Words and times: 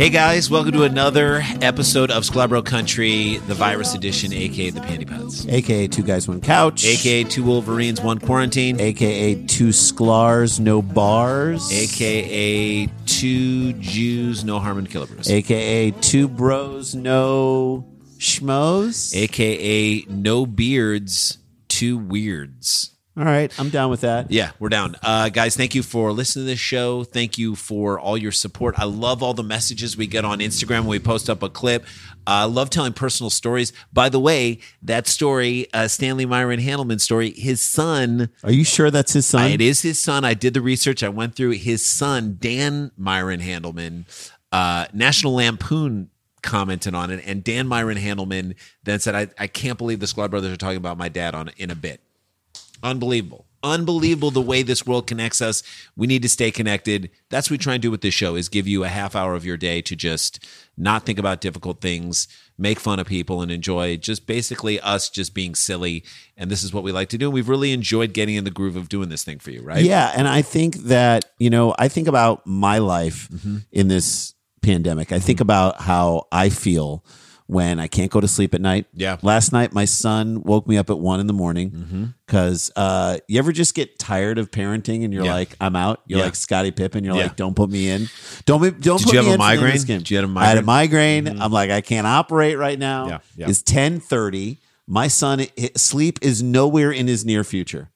Hey 0.00 0.08
guys, 0.08 0.50
welcome 0.50 0.72
to 0.72 0.84
another 0.84 1.42
episode 1.60 2.10
of 2.10 2.22
Sklarbro 2.22 2.64
Country, 2.64 3.36
the 3.48 3.52
virus 3.52 3.94
edition, 3.94 4.32
aka 4.32 4.70
the 4.70 4.80
Panty 4.80 5.06
Pods, 5.06 5.46
AKA 5.46 5.88
Two 5.88 6.02
Guys, 6.02 6.26
One 6.26 6.40
Couch. 6.40 6.86
aka 6.86 7.22
Two 7.24 7.42
Wolverines, 7.42 8.00
One 8.00 8.18
Quarantine, 8.18 8.80
AKA 8.80 9.44
Two 9.44 9.68
Sklars, 9.68 10.58
No 10.58 10.80
Bars. 10.80 11.70
aka 11.70 12.86
Two 13.04 13.74
Jews, 13.74 14.42
No 14.42 14.58
Harm 14.58 14.78
and 14.78 14.88
Killabrews, 14.88 15.28
AKA 15.28 15.90
Two 15.90 16.28
Bros, 16.28 16.94
No 16.94 17.86
Schmoes. 18.16 19.14
aka 19.14 20.02
No 20.08 20.46
Beards, 20.46 21.36
Two 21.68 21.98
Weirds. 21.98 22.96
All 23.20 23.26
right, 23.26 23.52
I'm 23.60 23.68
down 23.68 23.90
with 23.90 24.00
that. 24.00 24.30
Yeah, 24.30 24.52
we're 24.58 24.70
down. 24.70 24.96
Uh, 25.02 25.28
guys, 25.28 25.54
thank 25.54 25.74
you 25.74 25.82
for 25.82 26.10
listening 26.10 26.46
to 26.46 26.52
this 26.52 26.58
show. 26.58 27.04
Thank 27.04 27.36
you 27.36 27.54
for 27.54 28.00
all 28.00 28.16
your 28.16 28.32
support. 28.32 28.76
I 28.78 28.84
love 28.84 29.22
all 29.22 29.34
the 29.34 29.42
messages 29.42 29.94
we 29.94 30.06
get 30.06 30.24
on 30.24 30.38
Instagram 30.38 30.80
when 30.80 30.86
we 30.88 31.00
post 31.00 31.28
up 31.28 31.42
a 31.42 31.50
clip. 31.50 31.84
I 32.26 32.44
love 32.44 32.70
telling 32.70 32.94
personal 32.94 33.28
stories. 33.28 33.74
By 33.92 34.08
the 34.08 34.18
way, 34.18 34.60
that 34.80 35.06
story, 35.06 35.66
uh, 35.74 35.86
Stanley 35.88 36.24
Myron 36.24 36.60
Handelman 36.60 36.98
story, 36.98 37.32
his 37.32 37.60
son, 37.60 38.30
Are 38.42 38.52
you 38.52 38.64
sure 38.64 38.90
that's 38.90 39.12
his 39.12 39.26
son? 39.26 39.50
it 39.50 39.60
is 39.60 39.82
his 39.82 40.02
son. 40.02 40.24
I 40.24 40.32
did 40.32 40.54
the 40.54 40.62
research. 40.62 41.02
I 41.02 41.10
went 41.10 41.34
through 41.34 41.50
his 41.50 41.84
son, 41.84 42.38
Dan 42.40 42.90
Myron 42.96 43.40
Handelman, 43.40 44.06
uh, 44.50 44.86
National 44.94 45.34
Lampoon 45.34 46.08
commented 46.42 46.94
on 46.94 47.10
it. 47.10 47.22
And 47.26 47.44
Dan 47.44 47.68
Myron 47.68 47.98
Handelman 47.98 48.54
then 48.84 48.98
said, 48.98 49.14
I, 49.14 49.28
I 49.38 49.46
can't 49.46 49.76
believe 49.76 50.00
the 50.00 50.06
Sklar 50.06 50.30
Brothers 50.30 50.54
are 50.54 50.56
talking 50.56 50.78
about 50.78 50.96
my 50.96 51.10
dad 51.10 51.34
on 51.34 51.50
in 51.58 51.70
a 51.70 51.74
bit. 51.74 52.00
Unbelievable. 52.82 53.46
Unbelievable 53.62 54.30
the 54.30 54.40
way 54.40 54.62
this 54.62 54.86
world 54.86 55.06
connects 55.06 55.42
us. 55.42 55.62
We 55.94 56.06
need 56.06 56.22
to 56.22 56.30
stay 56.30 56.50
connected. 56.50 57.10
That's 57.28 57.50
what 57.50 57.54
we 57.54 57.58
try 57.58 57.74
and 57.74 57.82
do 57.82 57.90
with 57.90 58.00
this 58.00 58.14
show 58.14 58.34
is 58.34 58.48
give 58.48 58.66
you 58.66 58.84
a 58.84 58.88
half 58.88 59.14
hour 59.14 59.34
of 59.34 59.44
your 59.44 59.58
day 59.58 59.82
to 59.82 59.94
just 59.94 60.42
not 60.78 61.04
think 61.04 61.18
about 61.18 61.42
difficult 61.42 61.82
things, 61.82 62.26
make 62.56 62.80
fun 62.80 62.98
of 62.98 63.06
people 63.06 63.42
and 63.42 63.52
enjoy 63.52 63.98
just 63.98 64.26
basically 64.26 64.80
us 64.80 65.10
just 65.10 65.34
being 65.34 65.54
silly. 65.54 66.02
And 66.38 66.50
this 66.50 66.62
is 66.62 66.72
what 66.72 66.82
we 66.82 66.90
like 66.90 67.10
to 67.10 67.18
do. 67.18 67.26
And 67.26 67.34
we've 67.34 67.50
really 67.50 67.72
enjoyed 67.72 68.14
getting 68.14 68.36
in 68.36 68.44
the 68.44 68.50
groove 68.50 68.76
of 68.76 68.88
doing 68.88 69.10
this 69.10 69.24
thing 69.24 69.38
for 69.40 69.50
you, 69.50 69.60
right? 69.60 69.84
Yeah, 69.84 70.10
and 70.16 70.26
I 70.26 70.40
think 70.40 70.76
that 70.84 71.26
you 71.38 71.50
know, 71.50 71.74
I 71.78 71.88
think 71.88 72.08
about 72.08 72.46
my 72.46 72.78
life 72.78 73.28
Mm-hmm. 73.28 73.58
in 73.72 73.88
this 73.88 74.32
pandemic. 74.62 75.12
I 75.12 75.18
think 75.18 75.40
about 75.40 75.82
how 75.82 76.28
I 76.32 76.48
feel 76.48 77.04
when 77.50 77.80
I 77.80 77.88
can't 77.88 78.12
go 78.12 78.20
to 78.20 78.28
sleep 78.28 78.54
at 78.54 78.60
night. 78.60 78.86
Yeah. 78.94 79.16
Last 79.22 79.52
night, 79.52 79.72
my 79.72 79.84
son 79.84 80.42
woke 80.44 80.68
me 80.68 80.76
up 80.78 80.88
at 80.88 80.98
one 81.00 81.18
in 81.18 81.26
the 81.26 81.32
morning 81.32 82.14
because 82.24 82.70
uh, 82.76 83.18
you 83.26 83.40
ever 83.40 83.50
just 83.50 83.74
get 83.74 83.98
tired 83.98 84.38
of 84.38 84.52
parenting 84.52 85.02
and 85.04 85.12
you're 85.12 85.24
Yeah. 85.24 85.34
like, 85.34 85.56
I'm 85.60 85.74
out. 85.74 86.00
You're 86.06 86.20
Yeah. 86.20 86.26
like 86.26 86.36
Scottie 86.36 86.70
Pippen. 86.70 87.02
You're 87.02 87.16
Yeah. 87.16 87.24
like, 87.24 87.36
don't 87.36 87.56
put 87.56 87.68
me 87.68 87.90
in. 87.90 88.08
Don't 88.46 88.62
be, 88.62 88.70
don't 88.70 88.98
Did 88.98 89.04
put 89.06 89.12
you 89.14 89.18
have 89.18 89.26
me 89.26 89.32
a 89.32 89.34
in 89.34 89.40
for 89.40 89.44
the 89.46 89.50
end 89.50 89.58
of 89.58 89.62
migraine? 89.62 89.98
Did 89.98 90.10
you 90.10 90.16
have 90.18 90.36
a 90.36 90.38
I 90.38 90.44
had 90.46 90.58
a 90.58 90.62
migraine? 90.62 91.24
migraine. 91.24 91.42
I'm 91.42 91.50
like, 91.50 91.70
I 91.70 91.80
can't 91.80 92.06
operate 92.06 92.56
right 92.56 92.78
now. 92.78 93.08
Yeah, 93.08 93.18
yeah. 93.36 93.48
It's 93.48 93.62
10:30. 93.62 94.58
My 94.86 95.08
son, 95.08 95.44
sleep 95.76 96.18
is 96.22 96.42
nowhere 96.44 96.92
in 96.92 97.08
his 97.08 97.24
near 97.24 97.42
future. 97.42 97.90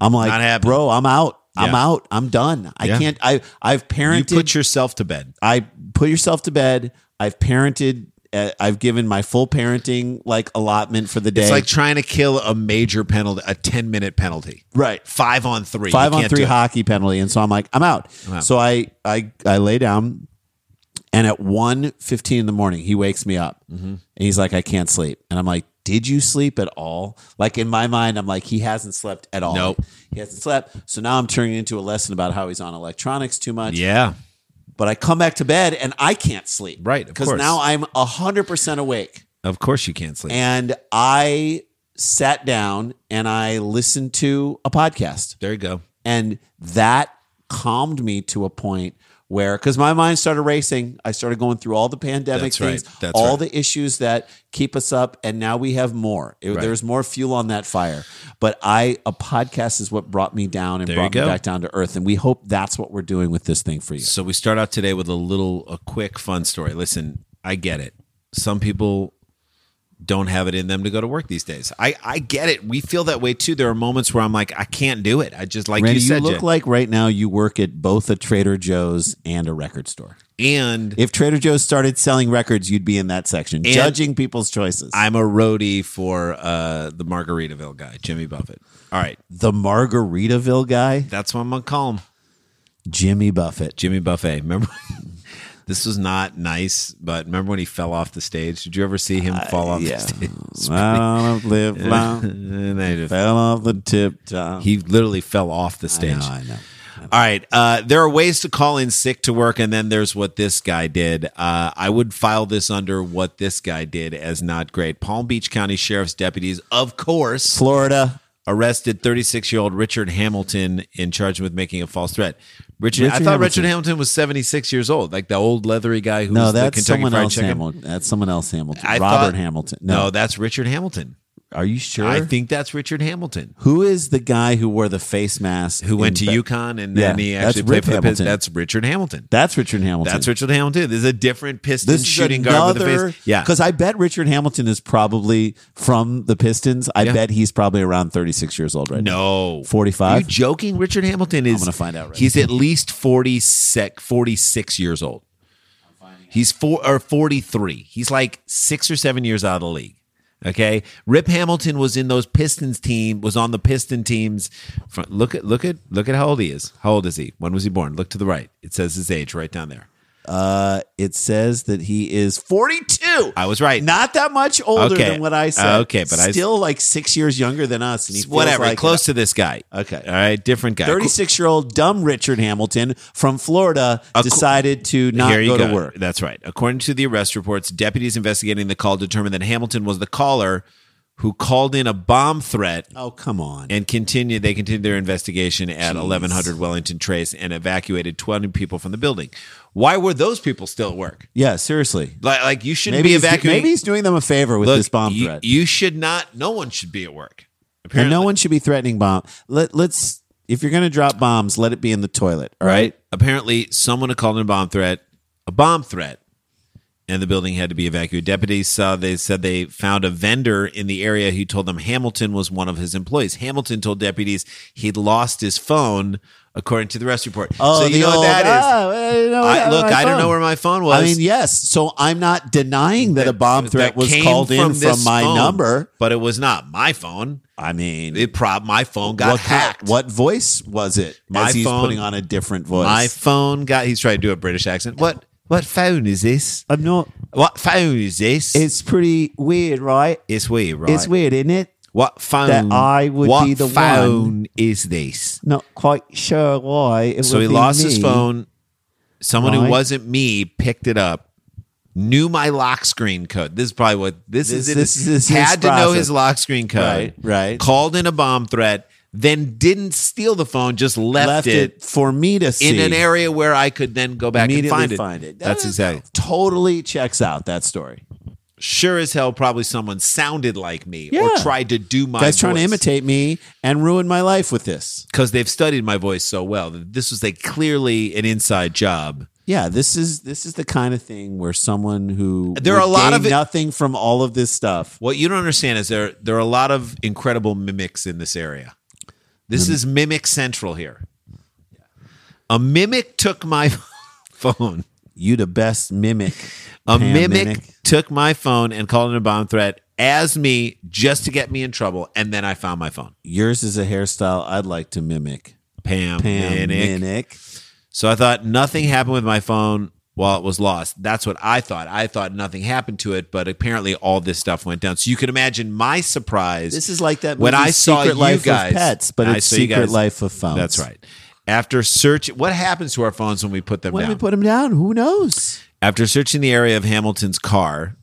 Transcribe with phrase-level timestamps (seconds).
[0.00, 1.40] I'm like, bro, I'm out.
[1.56, 2.06] I'm out.
[2.10, 2.72] I'm done.
[2.76, 2.98] I Yeah.
[2.98, 3.18] can't.
[3.20, 4.30] I I've parented.
[4.30, 5.34] You put yourself to bed.
[5.42, 6.92] I put yourself to bed.
[7.20, 8.06] I've parented.
[8.32, 11.42] Uh, I've given my full parenting like allotment for the day.
[11.42, 14.64] It's like trying to kill a major penalty, a 10 minute penalty.
[14.74, 15.88] right Five on three.
[15.90, 16.48] You five on three do it.
[16.48, 18.08] hockey penalty, and so I'm like, I'm out.
[18.30, 18.42] out.
[18.44, 20.28] So I I I lay down,
[21.12, 23.84] and at 1.15 in the morning, he wakes me up, Mm-hmm.
[23.86, 25.64] and he's like, I can't sleep, and I'm like.
[25.84, 27.18] Did you sleep at all?
[27.38, 29.56] Like in my mind, I'm like, he hasn't slept at all.
[29.56, 29.78] Nope.
[30.14, 30.76] He hasn't slept.
[30.86, 33.74] So now I'm turning into a lesson about how he's on electronics too much.
[33.74, 34.14] Yeah.
[34.76, 36.80] But I come back to bed and I can't sleep.
[36.82, 37.38] Right, of Because course.
[37.38, 39.24] now I'm 100% awake.
[39.44, 40.32] Of course you can't sleep.
[40.32, 41.62] And I
[41.96, 45.36] sat down and I listened to a podcast.
[45.40, 45.80] there you go.
[46.04, 47.10] And that
[47.48, 48.96] calmed me to a point
[49.32, 52.68] where, because my mind started racing, I started going through all the pandemic That's right.
[52.80, 53.38] things, That's all right.
[53.48, 55.16] the issues that keep us up.
[55.24, 56.36] And now we have more.
[56.42, 56.60] It- Right.
[56.60, 58.04] There's more fuel on that fire.
[58.40, 61.62] But I, a podcast is what brought me down and There brought me back down
[61.62, 61.96] to earth.
[61.96, 64.00] And we hope that's what we're doing with this thing for you.
[64.00, 66.74] So we start out today with a little, a quick, fun story.
[66.74, 67.94] Listen, I get it.
[68.34, 69.14] Some people
[70.04, 71.72] don't have it in them to go to work these days.
[71.78, 72.64] I, I get it.
[72.64, 73.54] We feel that way too.
[73.54, 75.32] There are moments where I'm like, I can't do it.
[75.36, 76.46] I just like Randy, you you, said, look Jay.
[76.46, 80.16] like right now you work at both a Trader Joe's and a record store.
[80.38, 84.90] and If Trader Joe's started selling records, you'd be in that section, judging people's choices.
[84.94, 88.60] I'm a roadie for uh, the Margaritaville guy, Jimmy Buffett.
[88.90, 92.00] All right, the Margaritaville guy, that's what I'm gonna call him,
[92.88, 93.76] Jimmy Buffett.
[93.76, 94.40] Jimmy Buffet.
[94.40, 94.66] Remember,
[95.66, 98.64] This was not nice, but remember when he fell off the stage?
[98.64, 99.96] Did you ever see him fall off yeah.
[99.96, 100.30] the stage?
[100.52, 102.24] It's I live long.
[102.24, 104.62] And they just- Fell off the tip top.
[104.62, 106.18] he literally fell off the I stage.
[106.18, 106.56] know, I know.
[107.10, 107.44] All right.
[107.50, 110.60] Uh, there are ways to call in sick to work, and then there's what this
[110.60, 111.26] guy did.
[111.36, 115.00] Uh, I would file this under what this guy did as not great.
[115.00, 118.20] Palm Beach County Sheriff's deputies, of course, Florida.
[118.46, 122.38] Arrested 36 year old Richard Hamilton in charge with making a false threat.
[122.80, 123.40] Richard, I thought Hamilton.
[123.40, 127.02] Richard Hamilton was 76 years old, like the old leathery guy who No, that's Kentucky
[127.02, 127.34] someone else.
[127.36, 127.80] Hamilton.
[127.82, 128.50] That's someone else.
[128.50, 128.82] Hamilton.
[128.86, 129.78] I Robert thought- Hamilton.
[129.82, 129.94] No.
[130.04, 131.16] No, that's Richard Hamilton.
[131.54, 132.06] Are you sure?
[132.06, 133.54] I think that's Richard Hamilton.
[133.58, 135.84] Who is the guy who wore the face mask?
[135.84, 138.02] Who went to in Be- UConn and then he that's actually played Rip for the
[138.02, 138.26] Pistons.
[138.26, 139.28] That's Richard Hamilton.
[139.30, 140.12] That's Richard Hamilton.
[140.12, 140.90] That's Richard Hamilton.
[140.90, 143.26] There's a different Pistons This shooting guard with the face.
[143.26, 143.40] Yeah.
[143.42, 146.88] because I bet Richard Hamilton is probably from the Pistons.
[146.94, 147.12] I Yeah.
[147.12, 149.12] bet he's probably around 36 years old right now.
[149.58, 149.64] No.
[149.64, 150.16] 45?
[150.16, 150.78] Are you joking?
[150.78, 151.54] Richard Hamilton is.
[151.54, 155.22] I'm gonna find out right He's at least 46, 46 years old.
[156.28, 157.86] He's four or 43.
[157.90, 159.96] He's like six or seven years out of the league.
[160.44, 160.82] Okay.
[161.06, 164.50] Rip Hamilton was in those Pistons team, was on the Piston teams.
[165.08, 166.72] Look at look at look at how old he is.
[166.80, 167.32] How old is he?
[167.38, 167.94] When was he born?
[167.94, 168.50] Look to the right.
[168.62, 169.88] It says his age right down there.
[170.26, 173.32] Uh, it says that he is 42.
[173.36, 173.82] I was right.
[173.82, 175.10] Not that much older Okay.
[175.10, 175.80] than what I said.
[175.80, 178.08] Okay, but I- still like six years younger than us.
[178.08, 178.64] And he Whatever.
[178.64, 179.62] like close to this guy.
[179.72, 180.02] Okay.
[180.06, 180.42] All right.
[180.42, 180.86] Different guy.
[180.86, 185.74] 36 year old dumb Richard Hamilton from Florida co- decided to not you go, to
[185.74, 185.94] work.
[185.96, 186.40] That's right.
[186.44, 190.64] According to the arrest reports, deputies investigating the call determined that Hamilton was the caller
[191.22, 193.68] who called in a bomb threat Oh, come on.
[193.70, 198.92] and continued they continued their investigation at 1100 Wellington Trace and evacuated 20 people from
[198.92, 199.30] the building.
[199.72, 201.28] Why were those people still at work?
[201.34, 202.16] yeah, seriously.
[202.20, 203.50] Like, like you shouldn't Maybe be he's, evacuating.
[203.62, 205.44] maybe he's doing them a favor with Look, this bomb you, threat.
[205.44, 206.34] you should not.
[206.36, 207.46] No one should be at work.
[207.84, 209.22] and Apparently, no one should be threatening bomb.
[209.48, 212.54] Let, let's, if you're going to drop bombs, let it be in the toilet.
[212.60, 212.94] All right.
[213.12, 215.00] Apparently, someone had called in a bomb threat,
[215.46, 216.20] a bomb threat,
[217.08, 218.24] and the building had to be evacuated.
[218.26, 222.32] Deputies saw they said they found a vendor in the area who told them Hamilton
[222.32, 223.36] was one of his employees.
[223.36, 224.44] Hamilton told deputies
[224.74, 226.20] he'd lost his phone,
[226.54, 227.52] according to the arrest report.
[227.54, 228.52] so you know what old, that is.
[228.52, 231.02] "Ah, I know I, look, I don't know where my phone was.
[231.02, 231.68] I mean, yes.
[231.68, 235.34] So I'm not denying that, a bomb threat that was called in from my phone,
[235.36, 235.90] number.
[235.98, 237.40] but it was not my phone.
[237.58, 239.88] I mean, It prob my phone got what, hacked.
[239.88, 241.20] what voice was it?
[241.28, 242.86] My as phone- putting on a different voice.
[242.86, 243.86] My phone got.
[243.86, 244.98] He's trying to do a British accent.
[244.98, 245.24] What?
[245.52, 246.64] What phone is this?
[246.70, 247.10] I'm not.
[247.34, 248.56] What phone is this?
[248.56, 250.18] It's pretty weird, right?
[250.26, 250.90] It's weird, right?
[250.90, 251.68] It's weird, isn't it?
[251.92, 252.48] What phone?
[252.48, 255.44] That I would what be the phone one- is this?
[255.44, 257.02] Not quite sure why.
[257.02, 258.46] It So he lost his phone.
[259.20, 261.28] Someone who wasn't me picked it up,
[261.94, 263.54] knew my lock screen code.
[263.54, 264.74] This is probably what this, This- is.
[264.74, 266.82] This is his had to know his lock screen code.
[266.82, 267.60] Right, right.
[267.60, 271.82] Called in a bomb threat, then didn't steal the phone, just left, Left it, it
[271.82, 274.90] for me to see in an area where I could then go back and find
[274.92, 274.96] it.
[274.96, 275.38] find it.
[275.38, 276.02] That's That exactly.
[276.14, 278.06] Totally checks out that story.
[278.58, 282.54] Sure as hell, probably someone sounded like me or tried to do my Guys trying
[282.54, 285.04] to imitate me and ruin my life with this.
[285.10, 286.70] because they've studied my voice so well.
[286.70, 289.26] This was a clearly an inside job.
[289.46, 292.86] Yeah, this is this is the kind of thing where someone who There are a
[292.86, 294.96] lot of it- nothing from all of this stuff.
[295.00, 298.36] What you don't understand is there there are a lot of incredible mimics in this
[298.36, 298.76] area.
[299.52, 299.74] This mm-hmm.
[299.74, 301.06] is mimic central here.
[302.48, 303.68] A mimic took my
[304.32, 304.86] phone.
[305.14, 306.32] You the best mimic.
[306.86, 311.26] A Pam mimic took my phone and called it a bomb threat as me just
[311.26, 313.14] to get me in trouble, and then I found my phone.
[313.22, 315.56] Yours is a hairstyle I'd like to mimic.
[315.84, 317.00] Pam, Pam Minnick.
[317.00, 317.64] Minnick.
[317.90, 321.02] So I thought nothing happened with my phone while it was lost.
[321.02, 321.88] That's what I thought.
[321.88, 324.96] I thought nothing happened to it, but apparently all this stuff went down.
[324.96, 326.72] So you can imagine my surprise.
[326.72, 329.46] This is like that when I saw Secret you Life guys, of Pets, but it's
[329.46, 330.56] Secret guys- Life of Phones.
[330.56, 330.98] That's right.
[331.48, 334.10] After search, what happens to our phones when we put them When down?
[334.10, 335.60] we put them down, who knows?
[335.80, 337.96] After searching the area of Hamilton's car,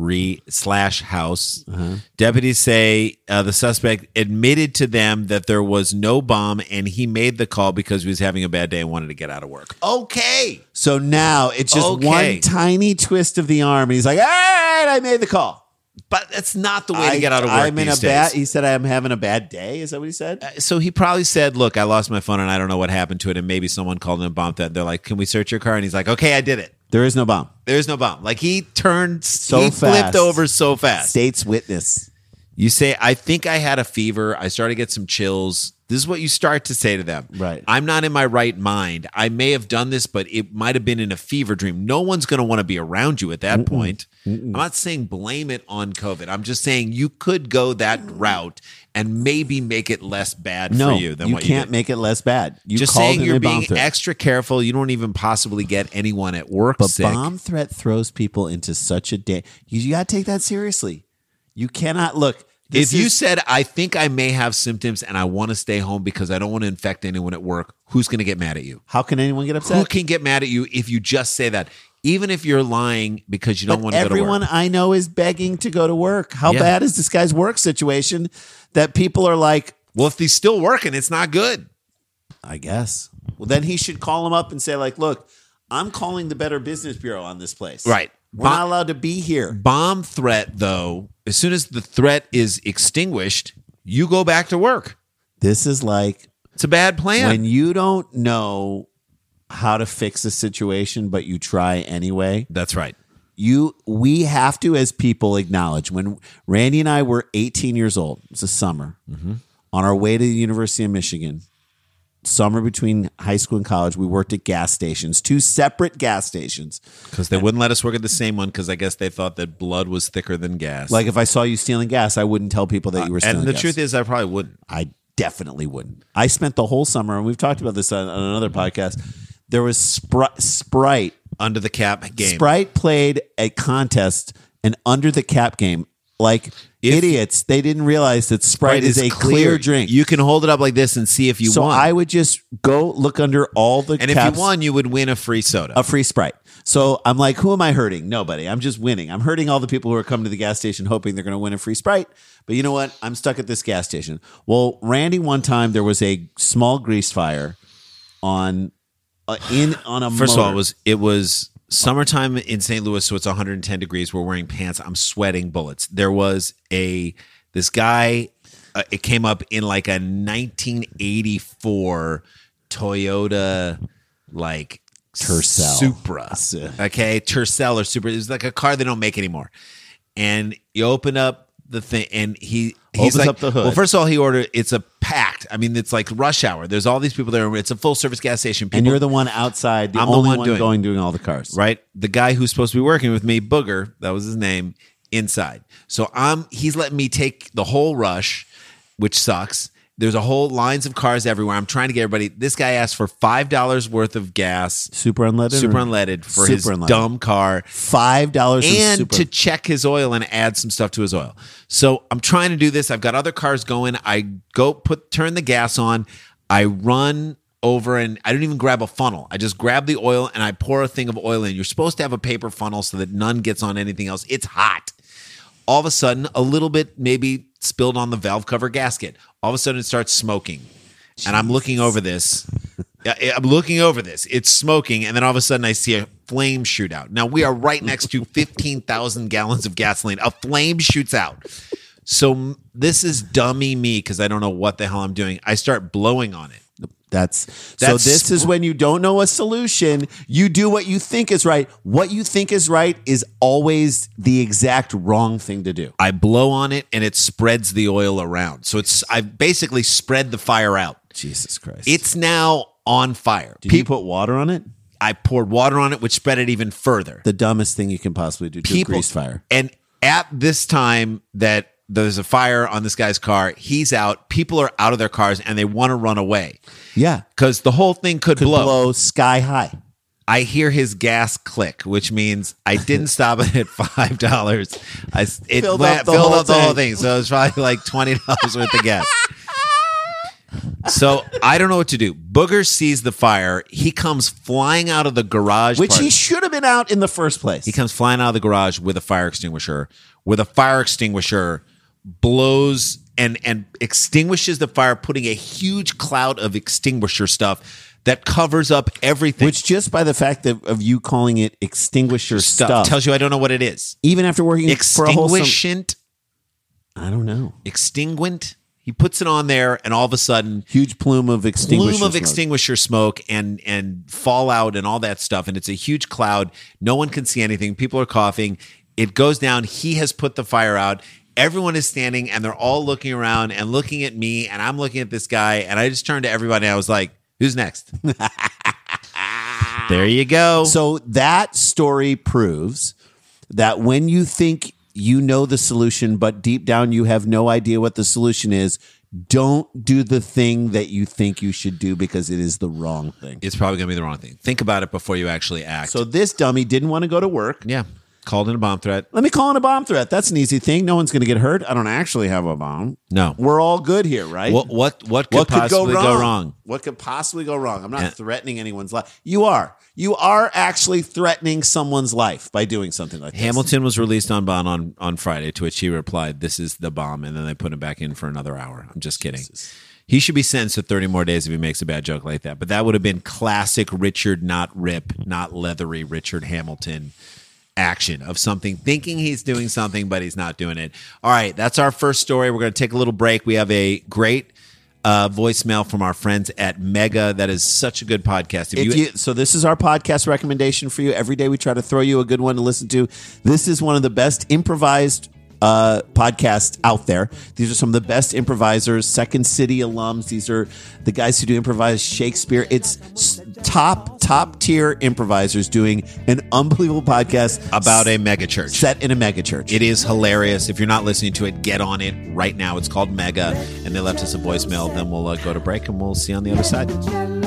[0.00, 1.96] re slash house, Uh-huh.
[2.16, 7.06] deputies say uh, the suspect admitted to them that there was no bomb, and he
[7.06, 9.42] made the call because he was having a bad day and wanted to get out
[9.42, 9.76] of work.
[9.82, 10.60] Okay.
[10.72, 12.06] So now it's just Okay.
[12.06, 15.58] one tiny twist of the arm, and he's like, "All right, I made the call."
[16.08, 17.58] But that's not the way to get out of work.
[17.58, 18.32] I'm in a bad.
[18.32, 20.42] He said, "I'm having a bad day." Is that what he said?
[20.60, 23.20] So he probably said, "Look, I lost my phone and I don't know what happened
[23.20, 24.74] to it." And maybe someone called and bombed that.
[24.74, 26.74] They're like, "Can we search your car?" And he's like, "Okay, I did it.
[26.90, 27.48] There is no bomb.
[27.64, 31.10] There's no bomb." Like he turned, So he flipped over so fast.
[31.10, 32.10] State's witness.
[32.56, 34.36] You say, "I think I had a fever.
[34.36, 35.72] I started to get some chills.
[35.88, 37.26] This is what you start to say to them.
[37.36, 37.64] Right.
[37.66, 39.08] I'm not in my right mind.
[39.12, 41.84] I may have done this, but it might have been in a fever dream.
[41.84, 44.06] No one's going to want to be around you at that point.
[44.24, 46.28] I'm not saying blame it on COVID.
[46.28, 48.60] I'm just saying you could go that route
[48.94, 51.72] and maybe make it less bad No, for you than you what you can't did.
[51.72, 52.58] make it less bad.
[52.66, 54.62] You just saying you're being extra careful.
[54.62, 57.04] You don't even possibly get anyone at work But sick.
[57.04, 59.44] bomb threat throws people into such a day.
[59.68, 61.04] You, you got to take that seriously.
[61.54, 62.38] You cannot look.
[62.40, 65.54] if this you is- said, I think I may have symptoms and I want to
[65.54, 68.38] stay home because I don't want to infect anyone at work, who's going to get
[68.38, 68.82] mad at you?
[68.86, 69.76] how can anyone get upset?
[69.78, 71.68] Who can get mad at you if you just say that?
[72.02, 74.42] Even if you're lying because you don't But want to go to everyone.
[74.50, 76.32] I know is begging to go to work.
[76.32, 76.60] How Yeah.
[76.60, 78.28] bad is this guy's work situation
[78.74, 81.68] that people are like, Well, if he's still working, it's not good.
[82.42, 83.10] I guess.
[83.38, 85.28] Well, then he should call him up and say, like, look,
[85.70, 87.86] I'm calling the Better Business Bureau on this place.
[87.86, 88.10] Right.
[88.34, 89.52] We're Bo- not allowed to be here.
[89.52, 94.96] Bomb threat, though, as soon as the threat is extinguished, you go back to work.
[95.40, 97.28] This is like It's a bad plan.
[97.28, 98.88] when you don't know
[99.48, 102.46] how to fix a situation, but you try anyway.
[102.50, 102.94] That's right.
[103.40, 108.20] You, we have to, as people, acknowledge when Randy and I were 18 years old.
[108.30, 109.34] It's a summer Mm-hmm.
[109.72, 111.40] on our way to the University of Michigan.
[112.22, 116.82] Summer between high school and college, we worked at gas stations, two separate gas stations.
[117.08, 119.36] Because they wouldn't let us work at the same one because I guess they thought
[119.36, 120.90] that blood was thicker than gas.
[120.90, 123.36] Like if I saw you stealing gas, I wouldn't tell people that you were stealing.
[123.36, 123.60] Uh, and the gas.
[123.62, 124.58] truth is, I probably wouldn't.
[124.68, 126.04] I definitely wouldn't.
[126.14, 129.00] I spent the whole summer, and we've talked about this on, on another podcast.
[129.48, 131.14] There was Spri- Sprite.
[131.40, 132.34] Under the cap game.
[132.36, 135.86] Sprite played a contest, an under the cap game.
[136.18, 136.48] Like
[136.82, 139.90] If- idiots, they didn't realize that Sprite, is, a clear, drink.
[139.90, 141.78] You can hold it up like this and see if you so won.
[141.78, 144.88] I would just go look under all the and if caps, you won, you would
[144.88, 145.72] win a free soda.
[145.78, 146.34] a free Sprite.
[146.62, 148.10] So I'm like, who am I hurting?
[148.10, 148.46] Nobody.
[148.46, 149.10] I'm just winning.
[149.10, 151.32] I'm hurting all the people who are coming to the gas station hoping they're going
[151.32, 152.06] to win a free Sprite.
[152.44, 152.94] But you know what?
[153.02, 154.20] I'm stuck at this gas station.
[154.44, 157.56] Well, Randy, one time there was a small grease fire
[158.22, 158.72] on
[159.30, 162.84] uh, in on a First of all, it was it was summertime in St.
[162.84, 164.12] Louis, so it's 110 degrees.
[164.12, 164.80] We're wearing pants.
[164.80, 165.86] I'm sweating bullets.
[165.86, 167.14] There was a
[167.52, 168.30] this guy.
[168.74, 172.22] Uh, it came up in like a 1984
[172.68, 173.88] Toyota,
[174.32, 174.82] like
[175.16, 175.76] Tercel.
[175.76, 176.36] Supra.
[176.78, 178.12] Okay, Tercel or Supra.
[178.12, 179.50] It was like a car they don't make anymore.
[180.16, 183.64] And you open up the thing, and he he's Opens like, up the hood.
[183.64, 184.48] Well, first of all, he ordered.
[184.52, 184.80] It's a
[185.40, 185.52] packed.
[185.52, 186.66] I mean, it's like rush hour.
[186.66, 187.54] There's all these people there.
[187.56, 188.68] It's a full service gas station.
[188.68, 191.12] People, and you're the one outside, the I'm the one one, doing- going doing all
[191.12, 191.54] the cars.
[191.56, 191.82] right?
[191.94, 194.74] The guy who's supposed to be working with me, Booger, that was his name,
[195.12, 195.62] inside.
[195.86, 198.46] So I'm he's letting me take the whole rush,
[198.96, 199.69] which sucks.
[200.00, 201.54] There's a whole lines of cars everywhere.
[201.56, 202.28] I'm trying to get everybody.
[202.28, 205.52] This guy asked for five dollars worth of gas, Super unleaded.
[205.60, 206.86] super or- unleaded, for Super his unleaded.
[206.88, 209.14] dumb car, Five dollars and super.
[209.16, 211.36] to check his oil and add some stuff to his oil.
[211.68, 212.90] So I'm trying to do this.
[212.90, 213.96] I've got other cars going.
[214.04, 214.22] I
[214.54, 216.06] go put turn the gas on.
[216.48, 219.26] I run over and I don't even grab a funnel.
[219.30, 221.54] I just grab the oil and I pour a thing of oil in.
[221.54, 224.24] You're supposed to have a paper funnel so that none gets on anything else.
[224.30, 224.92] It's hot.
[225.70, 229.14] All of a sudden, a little bit maybe spilled on the valve cover gasket.
[229.40, 230.62] All of a sudden, it starts smoking.
[231.24, 232.44] And I'm looking over this.
[233.06, 234.26] I'm looking over this.
[234.26, 237.12] It's smoking, and then all of a sudden I see a flame shoot out.
[237.12, 240.18] Now we are right next to 15,000 gallons of gasoline.
[240.20, 241.46] A flame shoots out.
[242.02, 245.38] So this is dummy me because I don't know what the hell I'm doing.
[245.44, 246.62] I start blowing on it.
[247.10, 248.10] That's, That's- so.
[248.10, 250.06] This is when you don't know a solution.
[250.26, 251.68] You do what you think is right.
[251.82, 255.92] What you think is right is always the exact wrong thing to do.
[255.98, 258.64] I blow on it, and it spreads the oil around.
[258.64, 260.98] So it's I've basically spread the fire out.
[261.12, 261.86] Jesus Christ!
[261.86, 263.56] It's now on fire.
[263.60, 264.62] Did you put water on it?
[265.00, 267.22] I poured water on it, which spread it even further.
[267.24, 269.42] The dumbest thing you can possibly do to a grease fire.
[269.50, 269.70] And
[270.02, 274.28] at this time that there's a fire on this guy's car, he's out.
[274.28, 276.60] People are out of their cars and they want to run away
[276.94, 278.64] Yeah, because the whole thing could, could blow.
[278.64, 279.72] blow sky high.
[280.28, 284.78] I hear his gas click, which means I didn't stop it at five dollars.
[285.12, 286.94] I it Filled went- up the filled whole up the whole thing.
[286.94, 289.06] thing, so it was probably like twenty dollars worth of gas.
[290.88, 292.12] So I don't know what to do.
[292.12, 293.62] Booger sees the fire.
[293.70, 296.98] He comes flying out of the garage, Which part- he should have been out in
[296.98, 297.64] the first place.
[297.64, 299.88] He comes flying out of the garage with a fire extinguisher.
[300.24, 301.64] With a fire extinguisher,
[302.04, 308.70] blows and and extinguishes the fire, putting a huge cloud of extinguisher stuff that covers
[308.70, 309.44] up everything.
[309.46, 313.12] Which just by the fact of, of you calling it extinguisher stuff, stuff, tells you
[313.12, 313.96] I don't know what it is.
[314.02, 315.96] even after working for a whole Extinguishant,
[316.96, 317.52] I don't know.
[317.64, 318.56] extinguent.
[318.82, 322.02] He puts it on there, and all of a sudden, Huge plume of extinguisher plume
[322.06, 322.22] of smoke.
[322.22, 326.50] extinguisher smoke and and fallout and all that stuff and it's a huge cloud
[326.80, 328.56] no one can see anything people are coughing
[328.96, 331.02] it goes down he has put the fire out
[331.40, 335.00] everyone is standing and they're all looking around and looking at me and I'm looking
[335.00, 337.90] at this guy and I just turned to everybody and I was like, "Who's next?"
[339.88, 340.64] there you go.
[340.64, 342.94] So that story proves
[343.48, 347.80] that when you think you know the solution, but deep down you have no idea
[347.80, 348.78] what the solution is,
[349.28, 353.10] don't do the thing that you think you should do because it is the wrong
[353.12, 353.38] thing.
[353.42, 354.38] it's probably going to be the wrong thing.
[354.40, 355.90] Think about it before you actually act.
[355.90, 357.64] So this dummy didn't want to go to work.
[357.66, 357.84] yeah,
[358.24, 359.06] called in a bomb threat.
[359.12, 360.10] Let me call in a bomb threat.
[360.10, 360.84] That's an easy thing.
[360.84, 361.62] No one's going to get hurt.
[361.68, 362.96] I don't actually have a bomb.
[363.10, 363.34] No.
[363.38, 364.52] We're all good here, right?
[364.52, 366.04] What what what could what could possibly go wrong?
[366.04, 366.54] go wrong?
[366.64, 367.84] What could possibly go wrong?
[367.84, 368.10] I'm not Yeah.
[368.10, 369.20] threatening anyone's life.
[369.24, 369.76] You are.
[369.94, 373.40] You are actually threatening someone's life by doing something like this.
[373.40, 376.90] Hamilton was released on bond on, on Friday, to which he replied, This is the
[376.90, 377.24] bomb.
[377.24, 378.86] And then they put him back in for another hour.
[378.94, 379.42] I'm just kidding.
[380.06, 382.42] He should be sentenced to 30 more days if he makes a bad joke like
[382.42, 382.58] that.
[382.58, 387.12] But that would have been classic Richard, not rip, not leathery Richard Hamilton
[387.76, 390.92] action of something thinking he's doing something, but he's not doing it.
[391.22, 392.50] All right, that's our first story.
[392.50, 393.46] We're going to take a little break.
[393.46, 394.52] We have a great
[395.04, 397.32] uh, voicemail from our friends at Mega.
[397.32, 398.76] That is such a good podcast.
[398.76, 401.12] If you, so this is our podcast recommendation for you.
[401.12, 403.08] Every day we try to throw you a good one to listen to.
[403.42, 405.30] This is one of the best improvised
[405.62, 407.30] uh, podcasts out there.
[407.56, 410.28] These are some of the best improvisers, Second City alums.
[410.28, 410.68] These are
[411.04, 412.66] the guys who do improvise Shakespeare.
[412.70, 418.70] It's top top tier improvisers doing an unbelievable podcast about a mega church.
[418.72, 419.72] set in a mega church.
[419.72, 420.68] It is hilarious.
[420.68, 422.76] If you're not listening to it, get on it right now.
[422.76, 424.92] It's called Mega, and they left us a voicemail.
[424.94, 427.39] Then we'll uh, go to break, and we'll see you on the other side.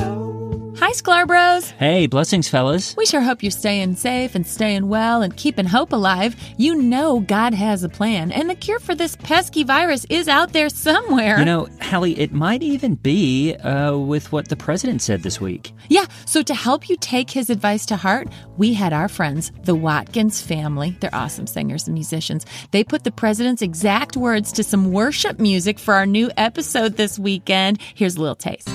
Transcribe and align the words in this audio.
Sklar 0.94 1.26
Bros. 1.26 1.72
Hey, 1.72 2.06
blessings, 2.06 2.48
fellas. 2.48 2.96
We 2.96 3.08
sure 3.08 3.22
hope 3.22 3.42
you're 3.42 3.50
staying 3.50 3.96
safe 3.96 4.36
and 4.36 4.46
staying 4.46 4.88
well 4.88 5.24
and 5.24 5.36
keeping 5.36 5.66
hope 5.66 5.92
alive. 5.92 6.36
You 6.58 6.76
know 6.76 7.22
God 7.22 7.56
has 7.56 7.84
a 7.84 7.90
plan, 7.90 8.32
and 8.32 8.48
the 8.48 8.54
cure 8.54 8.78
for 8.78 8.94
this 8.94 9.16
pesky 9.16 9.64
virus 9.64 10.06
is 10.12 10.28
out 10.28 10.54
there 10.54 10.70
somewhere. 10.70 11.40
You 11.40 11.46
know, 11.46 11.68
Hallie, 11.82 12.20
it 12.20 12.32
might 12.32 12.62
even 12.62 12.94
be 12.94 13.56
uh, 13.56 13.98
with 13.98 14.32
what 14.32 14.50
the 14.50 14.56
president 14.56 15.02
said 15.02 15.24
this 15.24 15.42
week. 15.42 15.74
yeah, 15.90 16.06
so 16.26 16.44
to 16.44 16.54
help 16.54 16.88
you 16.88 16.96
take 16.98 17.32
his 17.32 17.50
advice 17.50 17.88
to 17.88 17.96
heart, 17.96 18.28
we 18.58 18.74
had 18.74 18.94
our 18.94 19.10
friends, 19.10 19.52
the 19.64 19.74
Watkins 19.74 20.42
family. 20.42 20.96
They're 21.00 21.16
awesome 21.16 21.48
singers 21.48 21.88
and 21.88 21.96
musicians. 21.96 22.46
They 22.70 22.84
put 22.84 23.04
the 23.04 23.12
president's 23.12 23.64
exact 23.64 24.16
words 24.16 24.52
to 24.52 24.64
some 24.64 24.92
worship 24.92 25.40
music 25.40 25.80
for 25.80 25.96
our 25.96 26.06
new 26.06 26.30
episode 26.38 26.98
this 26.98 27.18
weekend. 27.18 27.82
Here's 27.96 28.16
a 28.16 28.20
little 28.20 28.36
taste. 28.36 28.70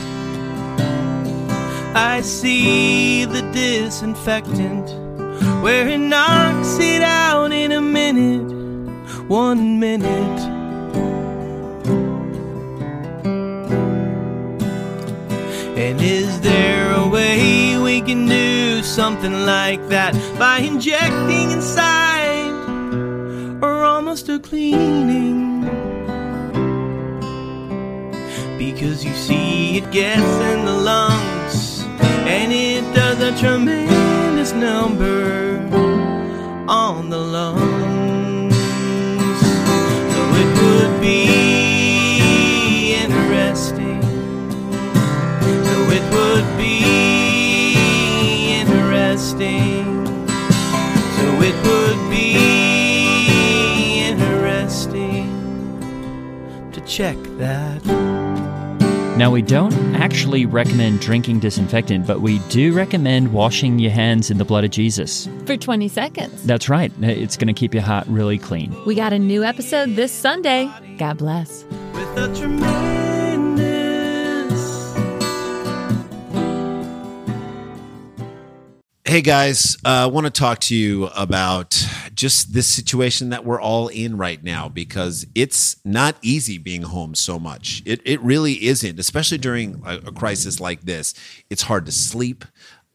I 1.94 2.20
see 2.20 3.24
the 3.24 3.42
disinfectant 3.52 4.88
where 5.62 5.88
it 5.88 5.98
knocks 5.98 6.78
it 6.78 7.02
out 7.02 7.52
in 7.52 7.72
a 7.72 7.80
minute, 7.80 8.48
one 9.28 9.80
minute. 9.80 10.40
And 15.76 16.00
is 16.00 16.40
there 16.40 16.92
a 16.92 17.08
way 17.08 17.78
we 17.78 18.00
can 18.00 18.26
do 18.26 18.82
something 18.82 19.46
like 19.46 19.88
that 19.88 20.14
by 20.38 20.58
injecting 20.58 21.50
inside 21.50 22.52
or 23.62 23.84
almost 23.84 24.28
a 24.28 24.38
cleaning? 24.38 25.62
Because 28.58 29.04
you 29.04 29.14
see, 29.14 29.78
it 29.78 29.90
gets 29.92 30.20
in 30.20 30.64
the 30.64 30.72
lungs 30.72 31.17
tremendous 33.38 34.52
number 34.52 35.58
on 36.66 37.08
the 37.08 37.16
lungs. 37.16 38.52
So 40.12 40.20
it 40.42 40.50
would 40.60 41.00
be 41.00 42.94
interesting. 42.94 44.02
So 45.70 45.76
it 45.98 46.04
would 46.12 46.48
be 46.58 46.76
interesting. 48.60 50.06
So 51.16 51.26
it 51.40 51.56
would 51.64 52.00
be 52.10 52.26
interesting 54.08 55.30
to 56.72 56.80
check 56.80 57.16
that. 57.38 57.67
Now, 59.18 59.32
we 59.32 59.42
don't 59.42 59.74
actually 59.96 60.46
recommend 60.46 61.00
drinking 61.00 61.40
disinfectant, 61.40 62.06
but 62.06 62.20
we 62.20 62.38
do 62.50 62.72
recommend 62.72 63.32
washing 63.32 63.80
your 63.80 63.90
hands 63.90 64.30
in 64.30 64.38
the 64.38 64.44
blood 64.44 64.62
of 64.62 64.70
Jesus. 64.70 65.28
For 65.44 65.56
20 65.56 65.88
seconds. 65.88 66.44
That's 66.44 66.68
right, 66.68 66.92
it's 67.02 67.36
going 67.36 67.48
to 67.48 67.52
keep 67.52 67.74
your 67.74 67.82
heart 67.82 68.06
really 68.06 68.38
clean. 68.38 68.72
We 68.86 68.94
got 68.94 69.12
a 69.12 69.18
new 69.18 69.42
episode 69.42 69.96
this 69.96 70.12
Sunday. 70.12 70.70
God 70.98 71.18
bless. 71.18 71.64
with 71.64 72.16
a 72.16 72.32
tremendous 72.38 72.78
Hey 79.04 79.22
guys, 79.22 79.76
I 79.84 80.02
uh, 80.02 80.08
want 80.10 80.26
to 80.26 80.30
talk 80.30 80.60
to 80.60 80.76
you 80.76 81.06
about 81.06 81.82
just 82.18 82.52
this 82.52 82.66
situation 82.66 83.30
that 83.30 83.44
we're 83.44 83.60
all 83.60 83.86
in 83.86 84.18
right 84.18 84.42
now 84.42 84.68
because 84.68 85.24
it's 85.36 85.76
not 85.84 86.16
easy 86.20 86.58
being 86.58 86.82
home 86.82 87.14
so 87.14 87.38
much. 87.38 87.80
It 87.86 88.02
it 88.04 88.20
really 88.20 88.66
isn't, 88.66 88.98
especially 88.98 89.38
during 89.38 89.80
a, 89.86 89.98
a 89.98 90.12
crisis 90.12 90.58
like 90.58 90.80
this. 90.82 91.14
It's 91.48 91.62
hard 91.62 91.86
to 91.86 91.92
sleep. 91.92 92.44